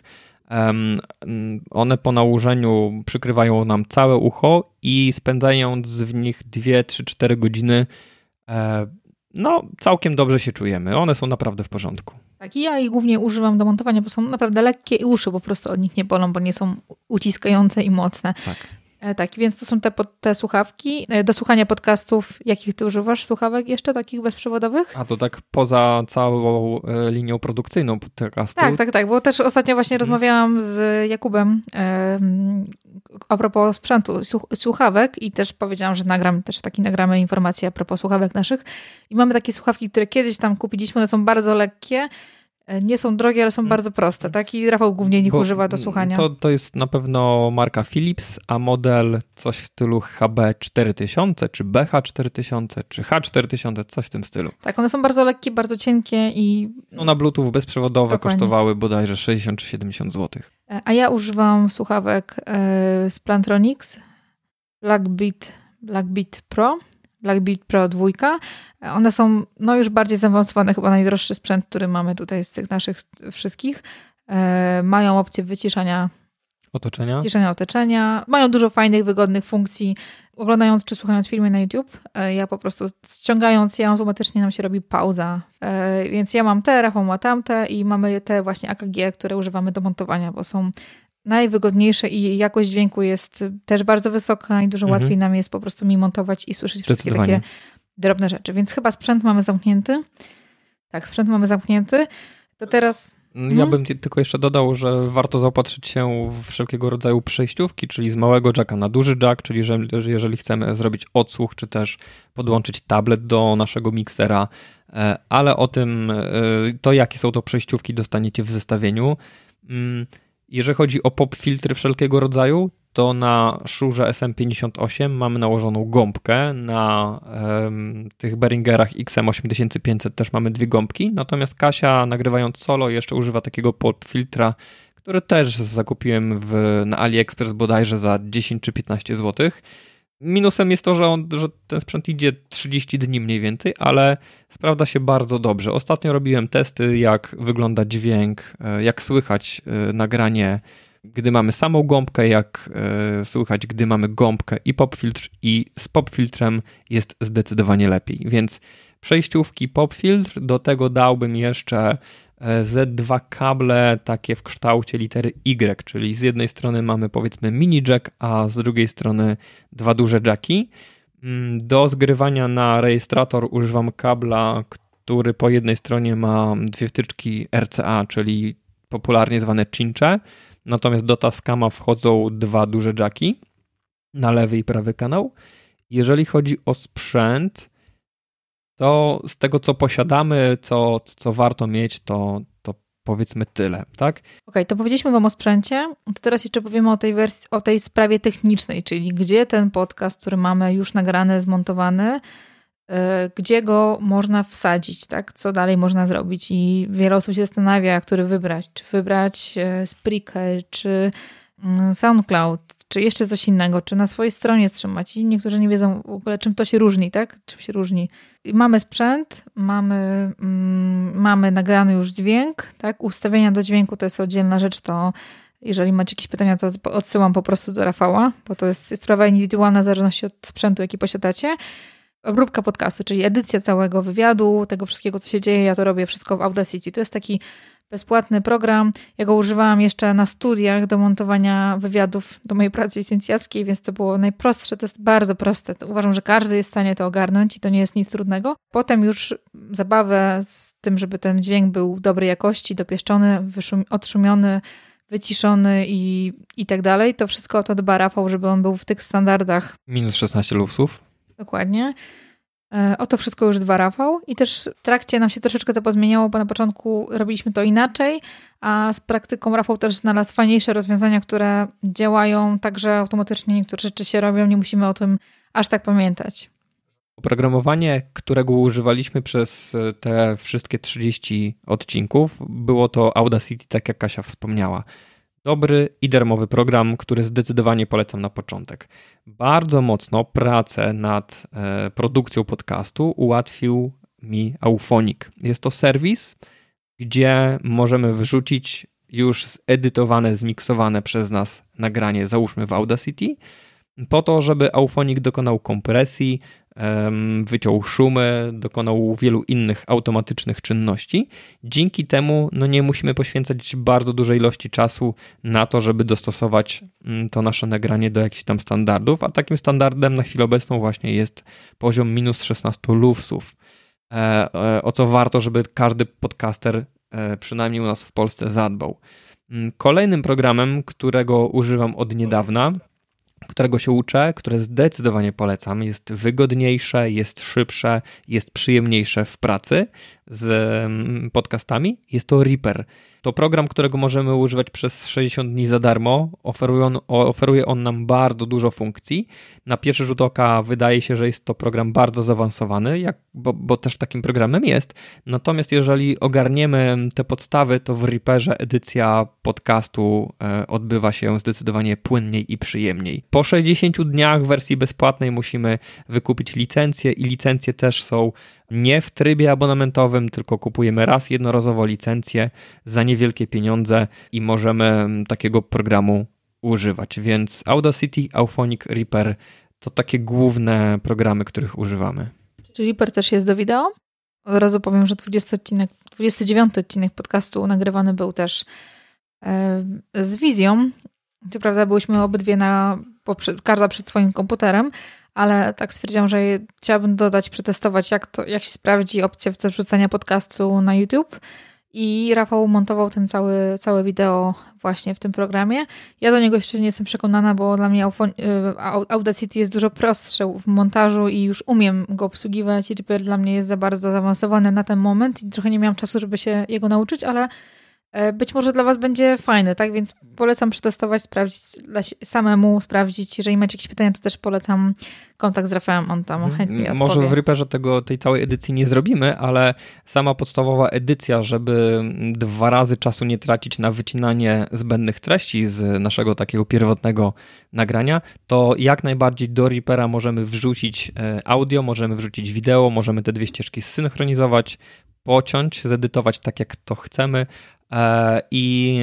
[1.70, 7.86] One po nałożeniu przykrywają nam całe ucho i spędzając w nich 2, 3, 4 godziny,
[8.48, 8.86] e,
[9.34, 10.96] no całkiem dobrze się czujemy.
[10.96, 12.14] One są naprawdę w porządku.
[12.38, 15.40] Tak, i ja ich głównie używam do montowania, bo są naprawdę lekkie i uszy po
[15.40, 16.76] prostu od nich nie bolą, bo nie są
[17.08, 18.34] uciskające i mocne.
[18.44, 18.56] Tak.
[19.06, 21.06] E, tak, więc to są te, te słuchawki.
[21.08, 24.98] E, do słuchania podcastów, jakich ty używasz słuchawek jeszcze, takich bezprzewodowych?
[24.98, 28.54] A to tak poza całą e, linią produkcyjną podcastów?
[28.54, 30.00] Tak, tak, tak, bo też ostatnio właśnie hmm.
[30.00, 31.62] rozmawiałam z Jakubem
[33.28, 34.20] a propos sprzętu,
[34.54, 38.64] słuchawek i też powiedziałam, że nagram, też taki nagramy informacje a propos słuchawek naszych.
[39.10, 42.08] I mamy takie słuchawki, które kiedyś tam kupiliśmy, one są bardzo lekkie,
[42.82, 43.68] nie są drogie, ale są mm.
[43.68, 44.54] bardzo proste, tak?
[44.54, 46.16] I Rafał głównie ich Bo używa do słuchania.
[46.16, 52.82] To, to jest na pewno marka Philips, a model coś w stylu HB4000, czy BH4000,
[52.88, 54.50] czy H4000, coś w tym stylu.
[54.62, 56.68] Tak, one są bardzo lekkie, bardzo cienkie i...
[56.92, 58.38] No na Bluetooth bezprzewodowe Dokładnie.
[58.38, 60.42] kosztowały bodajże 60 czy 70 zł.
[60.70, 64.00] E, a ja używam słuchawek e, z Plantronics
[64.80, 65.52] Blackbeat,
[65.82, 66.78] Blackbeat Pro
[67.26, 68.06] Blackbeat Pro 2.
[68.80, 73.02] One są no, już bardziej zaawansowane, chyba najdroższy sprzęt, który mamy tutaj z tych naszych
[73.32, 73.82] wszystkich.
[74.28, 76.10] E, mają opcję wyciszania
[76.72, 77.16] otoczenia.
[77.16, 78.24] Wyciszenia otoczenia.
[78.28, 79.96] Mają dużo fajnych, wygodnych funkcji.
[80.36, 84.62] Oglądając czy słuchając filmy na YouTube, e, ja po prostu ściągając je automatycznie nam się
[84.62, 85.40] robi pauza.
[85.60, 89.72] E, więc ja mam te, Rafał ma tamte i mamy te właśnie AKG, które używamy
[89.72, 90.70] do montowania, bo są
[91.26, 95.00] najwygodniejsze i jakość dźwięku jest też bardzo wysoka i dużo mhm.
[95.00, 97.40] łatwiej nam jest po prostu mi montować i słyszeć wszystkie takie
[97.98, 98.52] drobne rzeczy.
[98.52, 100.02] Więc chyba sprzęt mamy zamknięty.
[100.90, 102.06] Tak, sprzęt mamy zamknięty.
[102.56, 103.16] To teraz.
[103.34, 103.70] Ja mhm.
[103.70, 108.52] bym tylko jeszcze dodał, że warto zaopatrzyć się w wszelkiego rodzaju przejściówki, czyli z małego
[108.56, 111.98] jacka na duży jack, czyli że, jeżeli chcemy zrobić odsłuch, czy też
[112.34, 114.48] podłączyć tablet do naszego miksera,
[114.92, 116.24] e, ale o tym, e,
[116.80, 119.16] to jakie są to przejściówki dostaniecie w zestawieniu.
[120.48, 127.20] Jeżeli chodzi o pop filtry wszelkiego rodzaju, to na szurze SM58 mamy nałożoną gąbkę, na
[127.62, 133.72] um, tych Behringerach XM8500 też mamy dwie gąbki, natomiast Kasia nagrywając solo jeszcze używa takiego
[133.72, 134.54] pop filtra,
[134.94, 139.62] który też zakupiłem w, na AliExpress bodajże za 10 czy 15 złotych.
[140.20, 144.16] Minusem jest to, że, on, że ten sprzęt idzie 30 dni mniej więcej, ale
[144.48, 145.72] sprawdza się bardzo dobrze.
[145.72, 150.60] Ostatnio robiłem testy, jak wygląda dźwięk, e, jak słychać e, nagranie,
[151.04, 152.70] gdy mamy samą gąbkę, jak
[153.20, 158.22] e, słychać, gdy mamy gąbkę i popfiltr, i z popfiltrem jest zdecydowanie lepiej.
[158.26, 158.60] Więc
[159.00, 161.98] przejściówki popfiltr, do tego dałbym jeszcze
[162.40, 168.10] Z2 kable takie w kształcie litery Y, czyli z jednej strony mamy powiedzmy mini jack,
[168.18, 169.36] a z drugiej strony
[169.72, 170.70] dwa duże jacki.
[171.22, 178.04] Mm, do zgrywania na rejestrator używam kabla, który po jednej stronie ma dwie wtyczki RCA,
[178.08, 178.56] czyli
[178.88, 180.20] popularnie zwane cincze,
[180.66, 183.40] natomiast do Tascama wchodzą dwa duże jacki
[184.14, 185.32] na lewy i prawy kanał.
[185.90, 187.70] Jeżeli chodzi o sprzęt,
[188.76, 194.18] to z tego, co posiadamy, co, co warto mieć, to, to powiedzmy tyle, tak?
[194.18, 197.60] Okej, okay, to powiedzieliśmy Wam o sprzęcie, to teraz jeszcze powiemy o tej wersji, o
[197.60, 202.20] tej sprawie technicznej, czyli gdzie ten podcast, który mamy już nagrany, zmontowany,
[202.88, 202.96] yy,
[203.36, 205.32] gdzie go można wsadzić, tak?
[205.32, 210.62] Co dalej można zrobić i wiele osób się zastanawia, który wybrać, czy wybrać yy, Spreaker,
[210.70, 211.10] czy
[211.62, 215.16] yy, SoundCloud, czy jeszcze coś innego, czy na swojej stronie trzymać.
[215.16, 217.38] I niektórzy nie wiedzą w ogóle, czym to się różni, tak?
[217.46, 218.10] Czym się różni.
[218.54, 223.02] mamy sprzęt, mamy, mm, mamy nagrany już dźwięk, tak?
[223.02, 225.12] Ustawienia do dźwięku to jest oddzielna rzecz, to
[225.62, 229.82] jeżeli macie jakieś pytania, to odsyłam po prostu do Rafała, bo to jest sprawa indywidualna
[229.82, 231.56] w zależności od sprzętu, jaki posiadacie.
[232.22, 236.36] Obróbka podcastu, czyli edycja całego wywiadu, tego wszystkiego, co się dzieje, ja to robię wszystko
[236.36, 236.92] w Audacity.
[236.92, 237.40] To jest taki
[237.90, 238.92] bezpłatny program.
[239.18, 243.92] Ja go używałam jeszcze na studiach do montowania wywiadów do mojej pracy licencjackiej, więc to
[243.92, 244.76] było najprostsze.
[244.76, 245.74] To jest bardzo proste.
[245.86, 248.56] Uważam, że każdy jest w stanie to ogarnąć i to nie jest nic trudnego.
[248.70, 249.34] Potem już
[249.70, 253.42] zabawę z tym, żeby ten dźwięk był dobrej jakości, dopieszczony,
[253.90, 254.60] odszumiony,
[255.10, 257.14] wyciszony i, i tak dalej.
[257.14, 259.76] To wszystko o to dba Rafał, żeby on był w tych standardach.
[259.88, 261.02] Minus 16 lufsów.
[261.38, 261.94] Dokładnie.
[262.74, 265.82] E, o to wszystko już dwa Rafał i też w trakcie nam się troszeczkę to
[265.82, 268.20] pozmieniało, bo na początku robiliśmy to inaczej,
[268.60, 274.04] a z praktyką Rafał też znalazł fajniejsze rozwiązania, które działają tak, że automatycznie niektóre rzeczy
[274.04, 275.18] się robią, nie musimy o tym
[275.52, 276.50] aż tak pamiętać.
[277.16, 284.22] Oprogramowanie, którego używaliśmy przez e, te wszystkie 30 odcinków, było to Audacity, tak jak Kasia
[284.22, 284.84] wspomniała.
[285.46, 288.88] Dobry i darmowy program, który zdecydowanie polecam na początek.
[289.26, 295.30] Bardzo mocno pracę nad e, produkcją podcastu ułatwił mi Aufonik.
[295.42, 296.36] Jest to serwis,
[296.98, 303.36] gdzie możemy wrzucić już zedytowane, zmiksowane przez nas nagranie, załóżmy w Audacity,
[304.08, 306.40] po to, żeby Aufonik dokonał kompresji,
[307.44, 311.28] wyciął szumy, dokonał wielu innych automatycznych czynności.
[311.64, 317.30] Dzięki temu no nie musimy poświęcać bardzo dużej ilości czasu na to, żeby dostosować mm,
[317.30, 321.44] to nasze nagranie do jakichś tam standardów, a takim standardem na chwilę obecną właśnie jest
[321.78, 323.56] poziom minus 16 lufsów,
[324.12, 324.16] e,
[324.54, 328.98] e, o co warto, żeby każdy podcaster e, przynajmniej u nas w Polsce zadbał.
[329.50, 332.72] Mm, kolejnym programem, którego używam od niedawna,
[333.46, 335.82] którego się uczę, które zdecydowanie polecam.
[335.82, 339.86] Jest wygodniejsze, jest szybsze, jest przyjemniejsze w pracy
[340.26, 341.96] z podcastami.
[342.12, 342.84] Jest to Reaper.
[343.26, 346.30] To program, którego możemy używać przez 60 dni za darmo.
[346.42, 349.28] Oferuje on, oferuje on nam bardzo dużo funkcji.
[349.66, 353.76] Na pierwszy rzut oka wydaje się, że jest to program bardzo zaawansowany, jak, bo, bo
[353.76, 354.94] też takim programem jest.
[355.26, 362.52] Natomiast jeżeli ogarniemy te podstawy, to w Reaperze edycja podcastu e, odbywa się zdecydowanie płynniej
[362.52, 363.22] i przyjemniej.
[363.30, 368.32] Po 60 dniach w wersji bezpłatnej musimy wykupić licencję i licencje też są
[368.70, 372.50] nie w trybie abonamentowym, tylko kupujemy raz jednorazowo licencję
[372.84, 376.26] za niewielkie pieniądze i możemy takiego programu
[376.62, 377.20] używać.
[377.20, 379.36] Więc Audacity, Auphonic, Reaper
[379.78, 382.30] to takie główne programy, których używamy.
[382.72, 383.92] Czy Reaper też jest do wideo?
[384.44, 388.64] Od razu powiem, że 20 odcinek, 29 odcinek podcastu nagrywany był też
[389.44, 390.90] e, z wizją.
[391.50, 392.98] Co prawda byłyśmy obydwie na,
[393.62, 394.90] każda przed swoim komputerem,
[395.36, 396.38] ale tak stwierdziłam, że
[396.76, 401.40] chciałabym dodać, przetestować, jak, to, jak się sprawdzi opcja wrzucania podcastu na YouTube.
[401.92, 405.86] I Rafał montował ten cały, całe wideo właśnie w tym programie.
[406.20, 408.10] Ja do niego jeszcze nie jestem przekonana, bo dla mnie y,
[409.08, 412.90] Audacity jest dużo prostsze w montażu i już umiem go obsługiwać.
[412.90, 416.18] Reaper dla mnie jest za bardzo zaawansowany na ten moment i trochę nie miałam czasu,
[416.18, 417.48] żeby się jego nauczyć, ale
[418.32, 419.92] być może dla Was będzie fajny, tak?
[419.92, 421.58] Więc polecam przetestować, sprawdzić
[422.24, 423.38] samemu, sprawdzić.
[423.38, 424.94] Jeżeli macie jakieś pytania, to też polecam
[425.36, 426.98] kontakt z Rafałem, on tam chętnie odpowie.
[426.98, 429.74] Może w Reaperze tego, tej całej edycji nie zrobimy, ale
[430.04, 436.34] sama podstawowa edycja, żeby dwa razy czasu nie tracić na wycinanie zbędnych treści z naszego
[436.34, 437.34] takiego pierwotnego
[437.72, 443.32] nagrania, to jak najbardziej do Reapera możemy wrzucić e, audio, możemy wrzucić wideo, możemy te
[443.32, 444.78] dwie ścieżki zsynchronizować,
[445.22, 447.75] pociąć, zedytować tak jak to chcemy, E,
[448.50, 449.00] i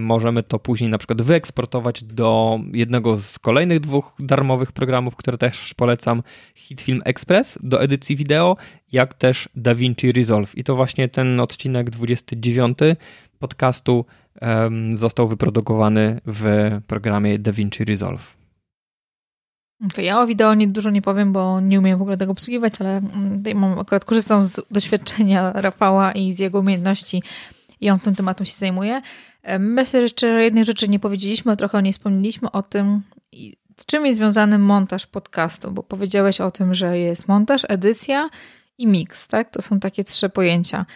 [0.00, 5.74] możemy to później na przykład wyeksportować do jednego z kolejnych dwóch darmowych programów, które też
[5.74, 6.22] polecam,
[6.54, 8.56] Hitfilm Express do edycji wideo,
[8.92, 10.58] jak też DaVinci Resolve.
[10.58, 12.78] I to właśnie ten odcinek 29
[13.38, 14.04] podcastu
[14.92, 18.36] został wyprodukowany w programie DaVinci Resolve.
[19.84, 22.74] Okay, ja o wideo nie, dużo nie powiem, bo nie umiem w ogóle tego obsługiwać,
[22.80, 27.22] ale mm, mam, akurat korzystam z doświadczenia Rafała i z jego umiejętności
[27.80, 29.02] i on tym tematem się zajmuje.
[29.58, 33.02] Myślę, że jeszcze jednej rzeczy nie powiedzieliśmy, trochę o niej wspomnieliśmy, o tym,
[33.76, 38.28] z czym jest związany montaż podcastu, bo powiedziałeś o tym, że jest montaż, edycja
[38.78, 39.50] i mix, tak?
[39.50, 40.86] To są takie trzy pojęcia.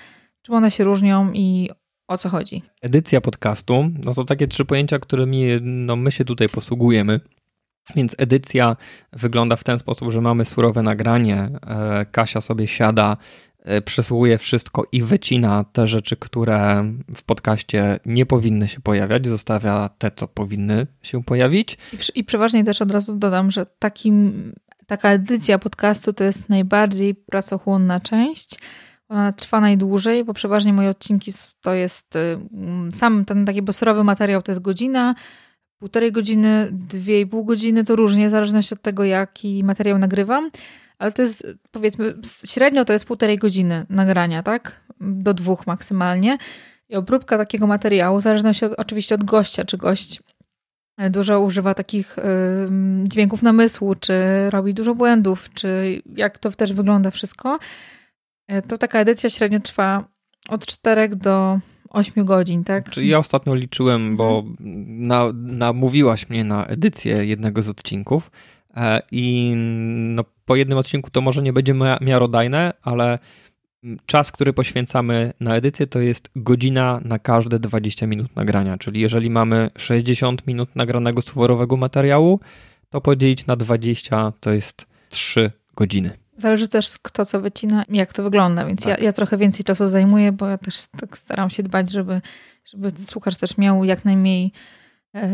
[0.43, 1.71] Czym one się różnią i
[2.09, 2.63] o co chodzi?
[2.83, 7.21] Edycja podcastu, no to takie trzy pojęcia, którymi no, my się tutaj posługujemy.
[7.97, 8.77] Więc edycja
[9.13, 11.51] wygląda w ten sposób, że mamy surowe nagranie.
[11.67, 13.50] E, Kasia sobie siada, e,
[13.85, 20.11] przesłuje wszystko i wycina te rzeczy, które w podcaście nie powinny się pojawiać, zostawia te,
[20.11, 21.79] co powinny się pojawić.
[21.93, 24.53] I, i przeważnie też od razu dodam, że takim,
[24.87, 28.59] taka edycja podcastu to jest najbardziej pracochłonna część.
[29.09, 32.39] Ona trwa najdłużej, bo przeważnie moje odcinki to jest y,
[32.95, 35.15] sam ten taki bosorowy materiał to jest godzina,
[35.79, 40.51] półtorej godziny, dwie i pół godziny, to różnie, w zależności od tego, jaki materiał nagrywam,
[41.01, 42.15] ale to jest, powiedzmy,
[42.47, 44.81] średnio to jest półtorej godziny nagrania, tak?
[45.01, 46.39] Do dwóch maksymalnie.
[46.89, 50.23] I obróbka takiego materiału, w zależności od, oczywiście od gościa, czy gość
[51.11, 52.23] dużo używa takich y,
[53.09, 54.15] dźwięków namysłu, czy
[54.51, 57.59] robi dużo błędów, czy jak to też wygląda wszystko,
[58.53, 60.05] y, to taka edycja średnio trwa
[60.49, 61.61] od 4 do
[61.91, 62.91] 8 godzin, tak?
[62.91, 64.45] Czy ja ostatnio liczyłem, bo
[64.87, 68.60] na, namówiłaś mnie na edycję jednego z odcinków e,
[69.13, 69.53] i
[69.97, 73.19] no, po jednym odcinku to może nie będzie miarodajne, ale
[74.07, 78.79] czas, który poświęcamy na edycję, to jest godzina na każde 20 minut nagrania.
[78.79, 82.41] Czyli jeżeli mamy 60 minut nagranego suworowego materiału,
[82.91, 86.11] to podzielić na 20 to jest 3 godziny.
[86.37, 88.99] Zależy też kto co wycina i jak to wygląda, więc tak.
[88.99, 92.21] ja, ja trochę więcej czasu zajmuję, bo ja też tak staram się dbać, żeby,
[92.65, 94.51] żeby słuchacz też miał jak najmniej, e,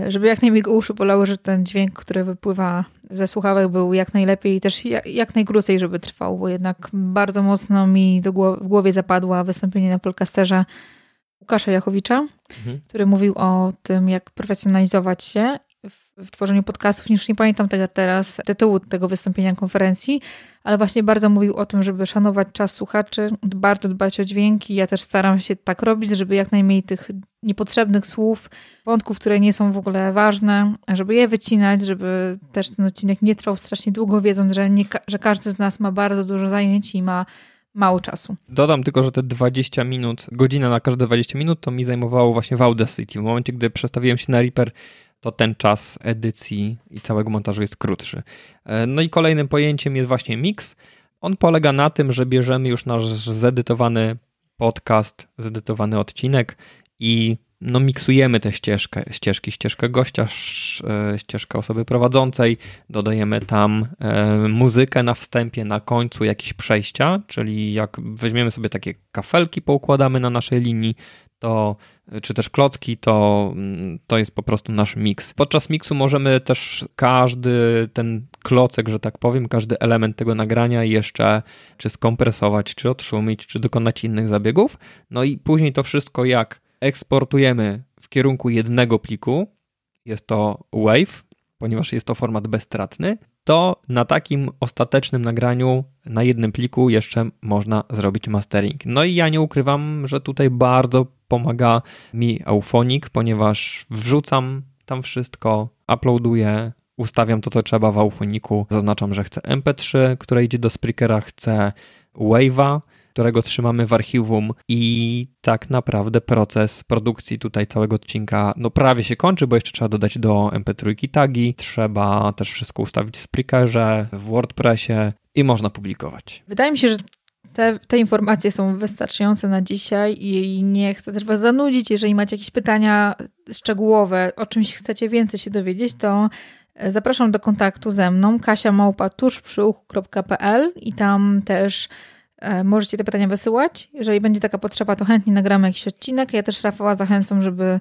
[0.09, 4.15] żeby jak najmniej go uszy bolały, że ten dźwięk, który wypływa ze słuchawek był jak
[4.15, 8.65] najlepiej i też jak, jak najkrócej, żeby trwał, bo jednak bardzo mocno mi do głowy,
[8.65, 10.65] w głowie zapadła wystąpienie na podcasterze
[11.41, 12.27] Łukasza Jachowicza,
[12.59, 12.81] mhm.
[12.89, 15.59] który mówił o tym, jak profesjonalizować się
[16.17, 20.21] w, tworzeniu podcastów, niż nie pamiętam tego teraz, tytułu tego wystąpienia konferencji,
[20.65, 24.75] ale właśnie bardzo mówił o tym, żeby szanować czas słuchaczy, bardzo dbać o dźwięki.
[24.75, 27.11] Ja też staram się tak robić, żeby jak najmniej tych
[27.43, 28.51] niepotrzebnych słów,
[28.85, 33.37] wątków, które nie są w ogóle ważne, żeby je wycinać, żeby też ten odcinek nie
[33.37, 37.03] trwał strasznie długo, wiedząc, że, nie, że każdy z nas ma bardzo dużo zajęć i
[37.03, 37.27] ma
[37.77, 38.37] mało czasu.
[38.49, 42.57] Dodam tylko, że te 20 minut, godzina na każde 20 minut to mi zajmowało właśnie
[42.57, 43.19] w Audacity.
[43.19, 44.71] W momencie, gdy przestawiłem się na Reaper,
[45.27, 48.23] to ten czas edycji i całego montażu jest krótszy.
[48.65, 50.77] E, no i kolejnym pojęciem jest właśnie mix.
[51.21, 54.17] On polega na tym, że bierzemy już nasz zedytowany
[54.57, 56.57] podcast, zedytowany odcinek
[56.99, 60.27] i no, miksujemy tę ścieżkę, ścieżki, ścieżkę gościa,
[60.85, 62.57] e, ścieżkę osoby prowadzącej,
[62.91, 68.95] dodajemy tam e, muzykę na wstępie, na końcu jakieś przejścia, czyli jak weźmiemy sobie takie
[69.13, 70.97] kafelki, poukładamy na naszej linii,
[71.39, 71.77] to
[72.23, 73.55] czy też klocki, to,
[74.07, 75.35] to jest po prostu nasz miks.
[75.35, 81.43] Podczas miksu możemy też każdy ten klocek, że tak powiem, każdy element tego nagrania jeszcze
[81.77, 84.79] czy skompresować, czy odszumić, czy dokonać innych zabiegów.
[85.11, 89.47] No i później to wszystko jak eksportujemy w kierunku jednego pliku,
[90.05, 91.23] jest to WAV,
[91.59, 97.85] ponieważ jest to format bezstratny, to na takim ostatecznym nagraniu na jednym pliku jeszcze można
[97.91, 98.87] zrobić mastering.
[98.87, 101.83] No i ja nie ukrywam, że tutaj bardzo pomaga
[102.15, 109.25] mi Auphonic, ponieważ wrzucam tam wszystko, uploaduję, ustawiam to, co trzeba w Auphoniku, zaznaczam, że
[109.25, 111.73] chcę MP3, które idzie do Spreakera, chcę
[112.15, 112.81] Wave'a,
[113.17, 119.17] którego trzymamy w archiwum i tak naprawdę proces produkcji tutaj całego odcinka no prawie się
[119.17, 124.25] kończy, bo jeszcze trzeba dodać do MP3 tagi, trzeba też wszystko ustawić w Spreakerze, w
[124.25, 124.93] WordPressie
[125.35, 126.43] i można publikować.
[126.49, 126.97] Wydaje mi się, że
[127.53, 131.91] te, te, informacje są wystarczające na dzisiaj i nie chcę też Was zanudzić.
[131.91, 133.15] Jeżeli macie jakieś pytania
[133.53, 136.31] szczegółowe, o czymś chcecie więcej się dowiedzieć, to
[136.75, 141.89] e, zapraszam do kontaktu ze mną kasiamałpa.tużprzyuch.pl i tam też
[142.65, 143.89] możecie te pytania wysyłać.
[143.93, 146.33] Jeżeli będzie taka potrzeba, to chętnie nagramy jakiś odcinek.
[146.33, 147.81] Ja też Rafała zachęcam, żeby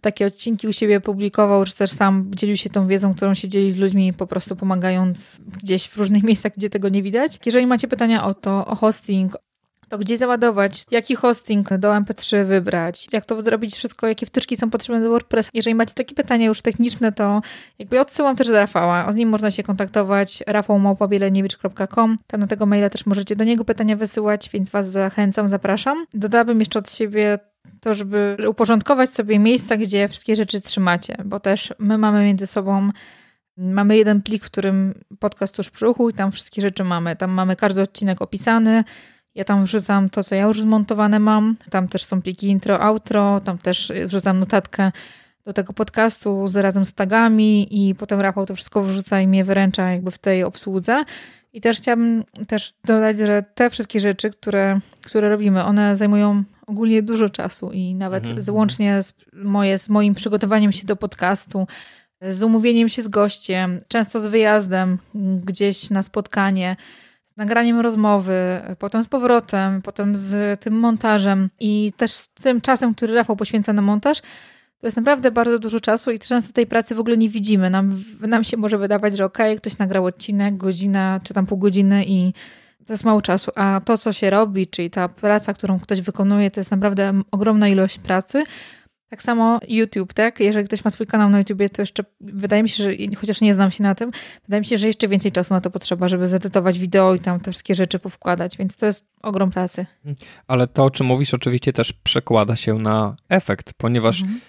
[0.00, 3.72] takie odcinki u siebie publikował, czy też sam dzielił się tą wiedzą, którą się dzieli
[3.72, 7.38] z ludźmi, po prostu pomagając gdzieś w różnych miejscach, gdzie tego nie widać.
[7.46, 9.36] Jeżeli macie pytania o to, o hosting,
[9.88, 14.70] to gdzie załadować, jaki hosting do MP3 wybrać, jak to zrobić wszystko, jakie wtyczki są
[14.70, 15.50] potrzebne do WordPress.
[15.54, 17.42] Jeżeli macie takie pytania już techniczne, to
[17.78, 19.12] jakby odsyłam też do Rafała.
[19.12, 22.18] Z nim można się kontaktować rafałmałpabieleniewicz.com.
[22.26, 26.06] Tam na tego maila też możecie do niego pytania wysyłać, więc Was zachęcam, zapraszam.
[26.14, 27.38] Dodałabym jeszcze od siebie
[27.80, 32.90] to, żeby uporządkować sobie miejsca, gdzie wszystkie rzeczy trzymacie, bo też my mamy między sobą
[33.58, 37.16] Mamy jeden plik, w którym podcast tuż przy uchu i tam wszystkie rzeczy mamy.
[37.16, 38.84] Tam mamy każdy odcinek opisany,
[39.36, 41.56] Ja tam wrzucam to, co ja już zmontowane mam.
[41.70, 44.92] Tam też są pliki intro, outro, tam też wrzucam notatkę
[45.44, 49.44] do tego podcastu z, razem z tagami i potem Rafał to wszystko wrzuca i mnie
[49.44, 51.04] wyręcza jakby w tej obsłudze.
[51.52, 57.02] I też chciałabym też dodać, że te wszystkie rzeczy, które, które robimy, one zajmują ogólnie
[57.02, 58.42] dużo czasu i nawet mhm.
[58.42, 61.66] złącznie z, moje, z moim przygotowaniem się do podcastu,
[62.20, 64.98] z umówieniem się z gościem, często z wyjazdem
[65.44, 66.76] gdzieś na spotkanie,
[67.36, 73.14] nagraniem rozmowy, potem z powrotem, potem z tym montażem i też z tym czasem, który
[73.14, 74.20] Rafał poświęca na montaż,
[74.80, 77.70] to jest naprawdę bardzo dużo czasu i często tej pracy w ogóle nie widzimy.
[77.70, 81.58] Nam, nam się może wydawać, że okej, okay, ktoś nagrał odcinek, godzina czy tam pół
[81.58, 82.32] godziny i
[82.86, 86.50] to jest mało czasu, a to, co się robi, czyli ta praca, którą ktoś wykonuje,
[86.50, 88.44] to jest naprawdę ogromna ilość pracy.
[89.10, 90.40] Tak samo YouTube, tak?
[90.40, 93.54] Jeżeli ktoś ma swój kanał na YouTubie, to jeszcze wydaje mi się, że chociaż nie
[93.54, 94.10] znam się na tym,
[94.44, 97.40] wydaje mi się, że jeszcze więcej czasu na to potrzeba, żeby zedytować wideo i tam
[97.40, 99.86] te wszystkie rzeczy powkładać, więc to jest ogrom pracy.
[100.46, 104.40] Ale to, o czym mówisz, oczywiście też przekłada się na efekt, ponieważ mhm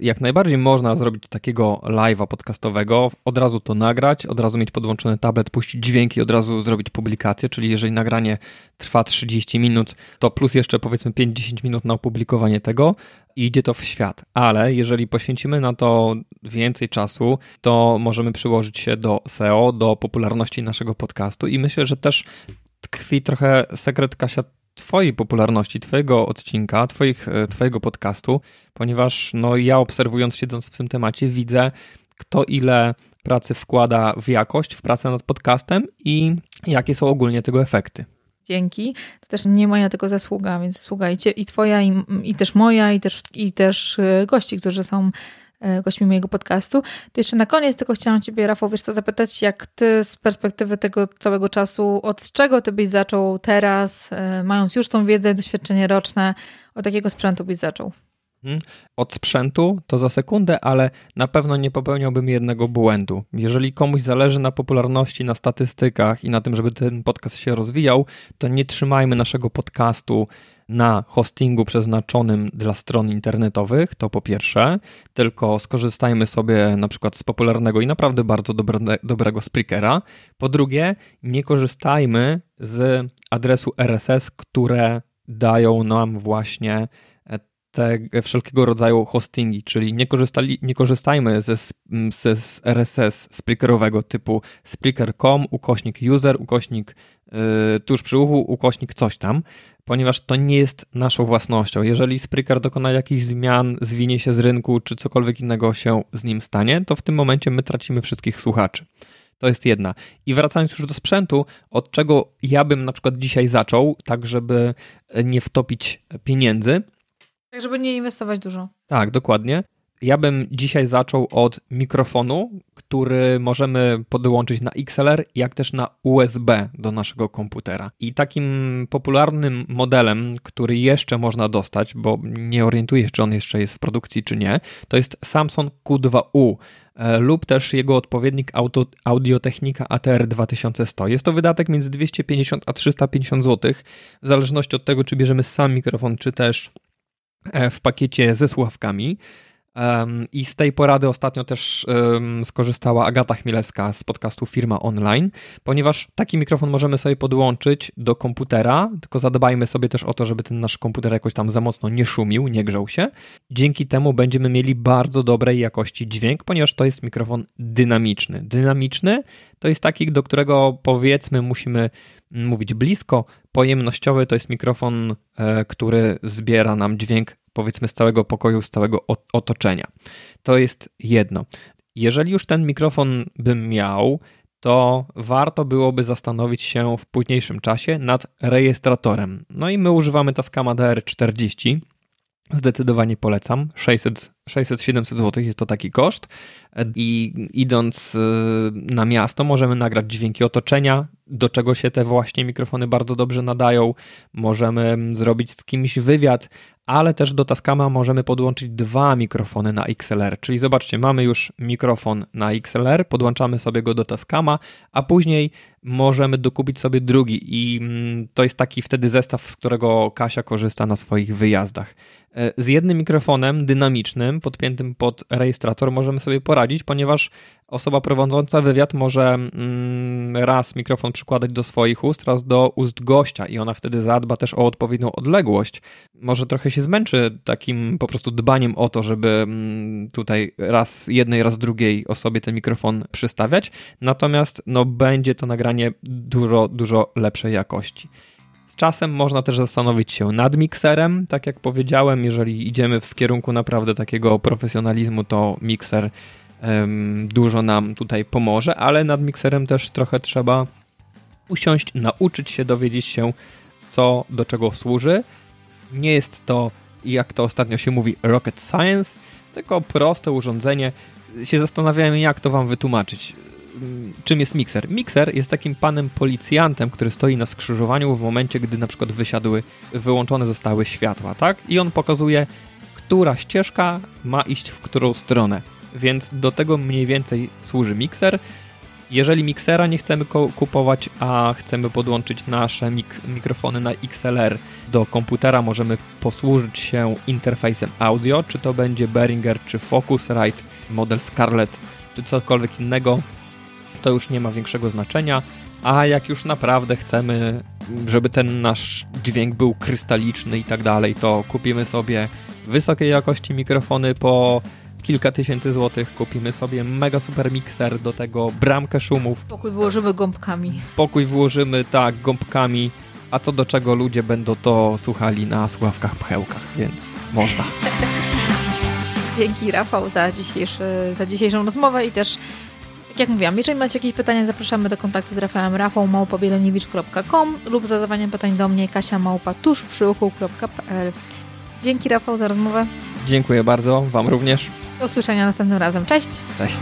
[0.00, 5.18] jak najbardziej można zrobić takiego live'a podcastowego, od razu to nagrać, od razu mieć podłączony
[5.18, 8.38] tablet, puścić dźwięki, od razu zrobić publikację, czyli jeżeli nagranie
[8.76, 12.94] trwa 30 minut, to plus jeszcze powiedzmy 5-10 minut na opublikowanie tego
[13.36, 14.24] i idzie to w świat.
[14.34, 20.62] Ale jeżeli poświęcimy na to więcej czasu, to możemy przyłożyć się do SEO, do popularności
[20.62, 22.24] naszego podcastu i myślę, że też
[22.80, 24.44] tkwi trochę sekret Kasia
[24.86, 28.40] Twojej popularności, Twojego odcinka, twoich, e, Twojego podcastu,
[28.74, 31.70] ponieważ no, ja obserwując, siedząc w tym temacie, widzę,
[32.18, 37.62] kto ile pracy wkłada w jakość, w pracę nad podcastem i jakie są ogólnie tego
[37.62, 38.04] efekty.
[38.44, 38.94] Dzięki.
[39.20, 43.00] To też nie moja tylko zasługa, więc słuchajcie i twoja, i, i też moja, i
[43.00, 45.10] też, i też e, gości, którzy są
[45.84, 46.82] gośćmi mojego podcastu.
[46.82, 50.76] To jeszcze na koniec tylko chciałam Ciebie, Rafał, wiesz co, zapytać, jak Ty z perspektywy
[50.76, 55.86] tego całego czasu, od czego Ty byś zaczął teraz, e, mając już tą wiedzę, doświadczenie
[55.86, 56.34] roczne,
[56.74, 57.92] od jakiego sprzętu byś zaczął?
[58.46, 58.60] Mhm.
[58.96, 63.24] Od sprzętu to za sekundę, ale na pewno nie popełniałbym jednego błędu.
[63.32, 68.06] Jeżeli komuś zależy na popularności, na statystykach i na tym, żeby ten podcast się rozwijał,
[68.38, 70.28] to nie trzymajmy naszego podcastu
[70.68, 74.78] na hostingu przeznaczonym dla stron internetowych, to po pierwsze,
[75.14, 80.02] tylko skorzystajmy sobie na przykład z popularnego i naprawdę bardzo dobre, dobrego Spreakera.
[80.38, 86.88] Po drugie, nie korzystajmy z adresu RSS, które dają nam właśnie
[87.76, 91.56] te wszelkiego rodzaju hostingi, czyli nie, korzystali, nie korzystajmy ze,
[92.10, 96.96] ze RSS Spreakerowego typu Spreaker.com, ukośnik user, ukośnik
[97.32, 97.38] yy,
[97.80, 99.42] tuż przy uchu, ukośnik coś tam,
[99.84, 101.82] ponieważ to nie jest naszą własnością.
[101.82, 106.40] Jeżeli Spreaker dokona jakichś zmian, zwinie się z rynku, czy cokolwiek innego się z nim
[106.40, 108.86] stanie, to w tym momencie my tracimy wszystkich słuchaczy.
[109.38, 109.94] To jest jedna.
[110.26, 114.74] I wracając już do sprzętu, od czego ja bym na przykład dzisiaj zaczął, tak żeby
[115.24, 116.82] nie wtopić pieniędzy,
[117.60, 118.68] żeby nie inwestować dużo.
[118.86, 119.62] Tak, dokładnie.
[120.02, 126.68] Ja bym dzisiaj zaczął od mikrofonu, który możemy podłączyć na XLR, jak też na USB
[126.74, 127.90] do naszego komputera.
[128.00, 133.60] I takim popularnym modelem, który jeszcze można dostać, bo nie orientuję się, czy on jeszcze
[133.60, 136.56] jest w produkcji, czy nie, to jest Samsung Q2U
[136.94, 141.08] e, lub też jego odpowiednik Auto, Audiotechnika ATR 2100.
[141.08, 143.72] Jest to wydatek między 250 a 350 zł,
[144.22, 146.70] w zależności od tego, czy bierzemy sam mikrofon, czy też
[147.70, 149.18] w pakiecie ze słuchawkami.
[150.32, 151.86] I z tej porady ostatnio też
[152.44, 155.30] skorzystała Agata Chmielewska z podcastu Firma Online,
[155.64, 160.42] ponieważ taki mikrofon możemy sobie podłączyć do komputera, tylko zadbajmy sobie też o to, żeby
[160.42, 163.10] ten nasz komputer jakoś tam za mocno nie szumił, nie grzał się.
[163.50, 168.40] Dzięki temu będziemy mieli bardzo dobrej jakości dźwięk, ponieważ to jest mikrofon dynamiczny.
[168.44, 169.22] Dynamiczny
[169.58, 171.90] to jest taki, do którego powiedzmy musimy
[172.30, 173.24] mówić blisko.
[173.56, 179.06] Pojemnościowy to jest mikrofon, e, który zbiera nam dźwięk powiedzmy z całego pokoju, z całego
[179.32, 179.86] otoczenia.
[180.42, 181.44] To jest jedno.
[181.94, 184.20] Jeżeli już ten mikrofon bym miał,
[184.60, 189.44] to warto byłoby zastanowić się w późniejszym czasie nad rejestratorem.
[189.50, 191.78] No i my używamy Tascama DR40.
[192.50, 193.68] Zdecydowanie polecam.
[194.50, 196.28] 600-700 zł jest to taki koszt.
[196.94, 198.18] I idąc y,
[198.74, 203.94] na miasto, możemy nagrać dźwięki otoczenia, do czego się te właśnie mikrofony bardzo dobrze nadają.
[204.32, 206.48] Możemy zrobić z kimś wywiad,
[206.86, 210.40] ale też do Tascama możemy podłączyć dwa mikrofony na XLR.
[210.40, 214.58] Czyli zobaczcie, mamy już mikrofon na XLR, podłączamy sobie go do Tascama,
[214.92, 215.50] a później
[215.82, 220.86] możemy dokupić sobie drugi i mm, to jest taki wtedy zestaw, z którego Kasia korzysta
[220.86, 221.94] na swoich wyjazdach.
[222.34, 227.30] E, z jednym mikrofonem dynamicznym podpiętym pod rejestrator możemy sobie poradzić, ponieważ
[227.68, 233.46] osoba prowadząca wywiad może mm, raz mikrofon przykładać do swoich ust, raz do ust gościa
[233.46, 235.82] i ona wtedy zadba też o odpowiednią odległość.
[236.14, 241.42] Może trochę się zmęczy takim po prostu dbaniem o to, żeby mm, tutaj raz jednej,
[241.42, 248.08] raz drugiej osobie ten mikrofon przystawiać, natomiast no, będzie to nagranie dużo, dużo lepszej jakości.
[248.66, 251.26] Z czasem można też zastanowić się nad mikserem.
[251.26, 256.10] Tak jak powiedziałem, jeżeli idziemy w kierunku naprawdę takiego profesjonalizmu, to mikser
[256.62, 260.66] um, dużo nam tutaj pomoże, ale nad mikserem też trochę trzeba
[261.48, 263.32] usiąść, nauczyć się, dowiedzieć się,
[263.90, 265.24] co do czego służy.
[265.92, 266.70] Nie jest to,
[267.04, 269.18] jak to ostatnio się mówi, rocket science,
[269.54, 270.92] tylko proste urządzenie.
[271.44, 273.34] Się zastanawiałem, jak to wam wytłumaczyć
[274.24, 274.90] czym jest mikser?
[274.90, 279.62] Mikser jest takim panem policjantem, który stoi na skrzyżowaniu w momencie, gdy na przykład wysiadły,
[279.92, 281.56] wyłączone zostały światła, tak?
[281.68, 282.46] I on pokazuje,
[282.94, 285.62] która ścieżka ma iść w którą stronę.
[285.94, 288.38] Więc do tego mniej więcej służy mikser.
[289.10, 290.24] Jeżeli miksera nie chcemy
[290.56, 294.58] kupować, a chcemy podłączyć nasze mik mikrofony na XLR
[294.92, 301.80] do komputera, możemy posłużyć się interfejsem audio, czy to będzie Behringer, czy Focusrite, model Scarlett,
[302.14, 303.18] czy cokolwiek innego
[304.06, 305.42] to już nie ma większego znaczenia,
[305.82, 307.62] a jak już naprawdę chcemy,
[308.06, 312.28] żeby ten nasz dźwięk był krystaliczny i tak dalej, to kupimy sobie
[312.66, 314.62] wysokiej jakości mikrofony po
[315.02, 319.44] kilka tysięcy złotych, kupimy sobie mega super mikser, do tego bramkę szumów.
[319.44, 320.80] Pokój wyłożymy gąbkami.
[320.96, 322.90] Pokój włożymy, tak, gąbkami,
[323.30, 327.02] a co do czego ludzie będą to słuchali na słuchawkach pchełkach, więc
[327.32, 327.64] można.
[329.36, 332.38] Dzięki Rafał za, dzisiejszy, za dzisiejszą rozmowę i też
[333.18, 338.28] jak mówiłam, jeżeli macie jakieś pytania, zapraszamy do kontaktu z Rafałem Rafał małpobieleniewicz.com lub zadawanie
[338.28, 339.82] pytań do mnie Kasia Małpa tuż
[341.82, 342.86] Dzięki Rafał za rozmowę.
[343.26, 344.70] Dziękuję bardzo, Wam również.
[344.98, 346.06] Do usłyszenia następnym razem.
[346.06, 346.28] Cześć.
[346.58, 346.80] Cześć.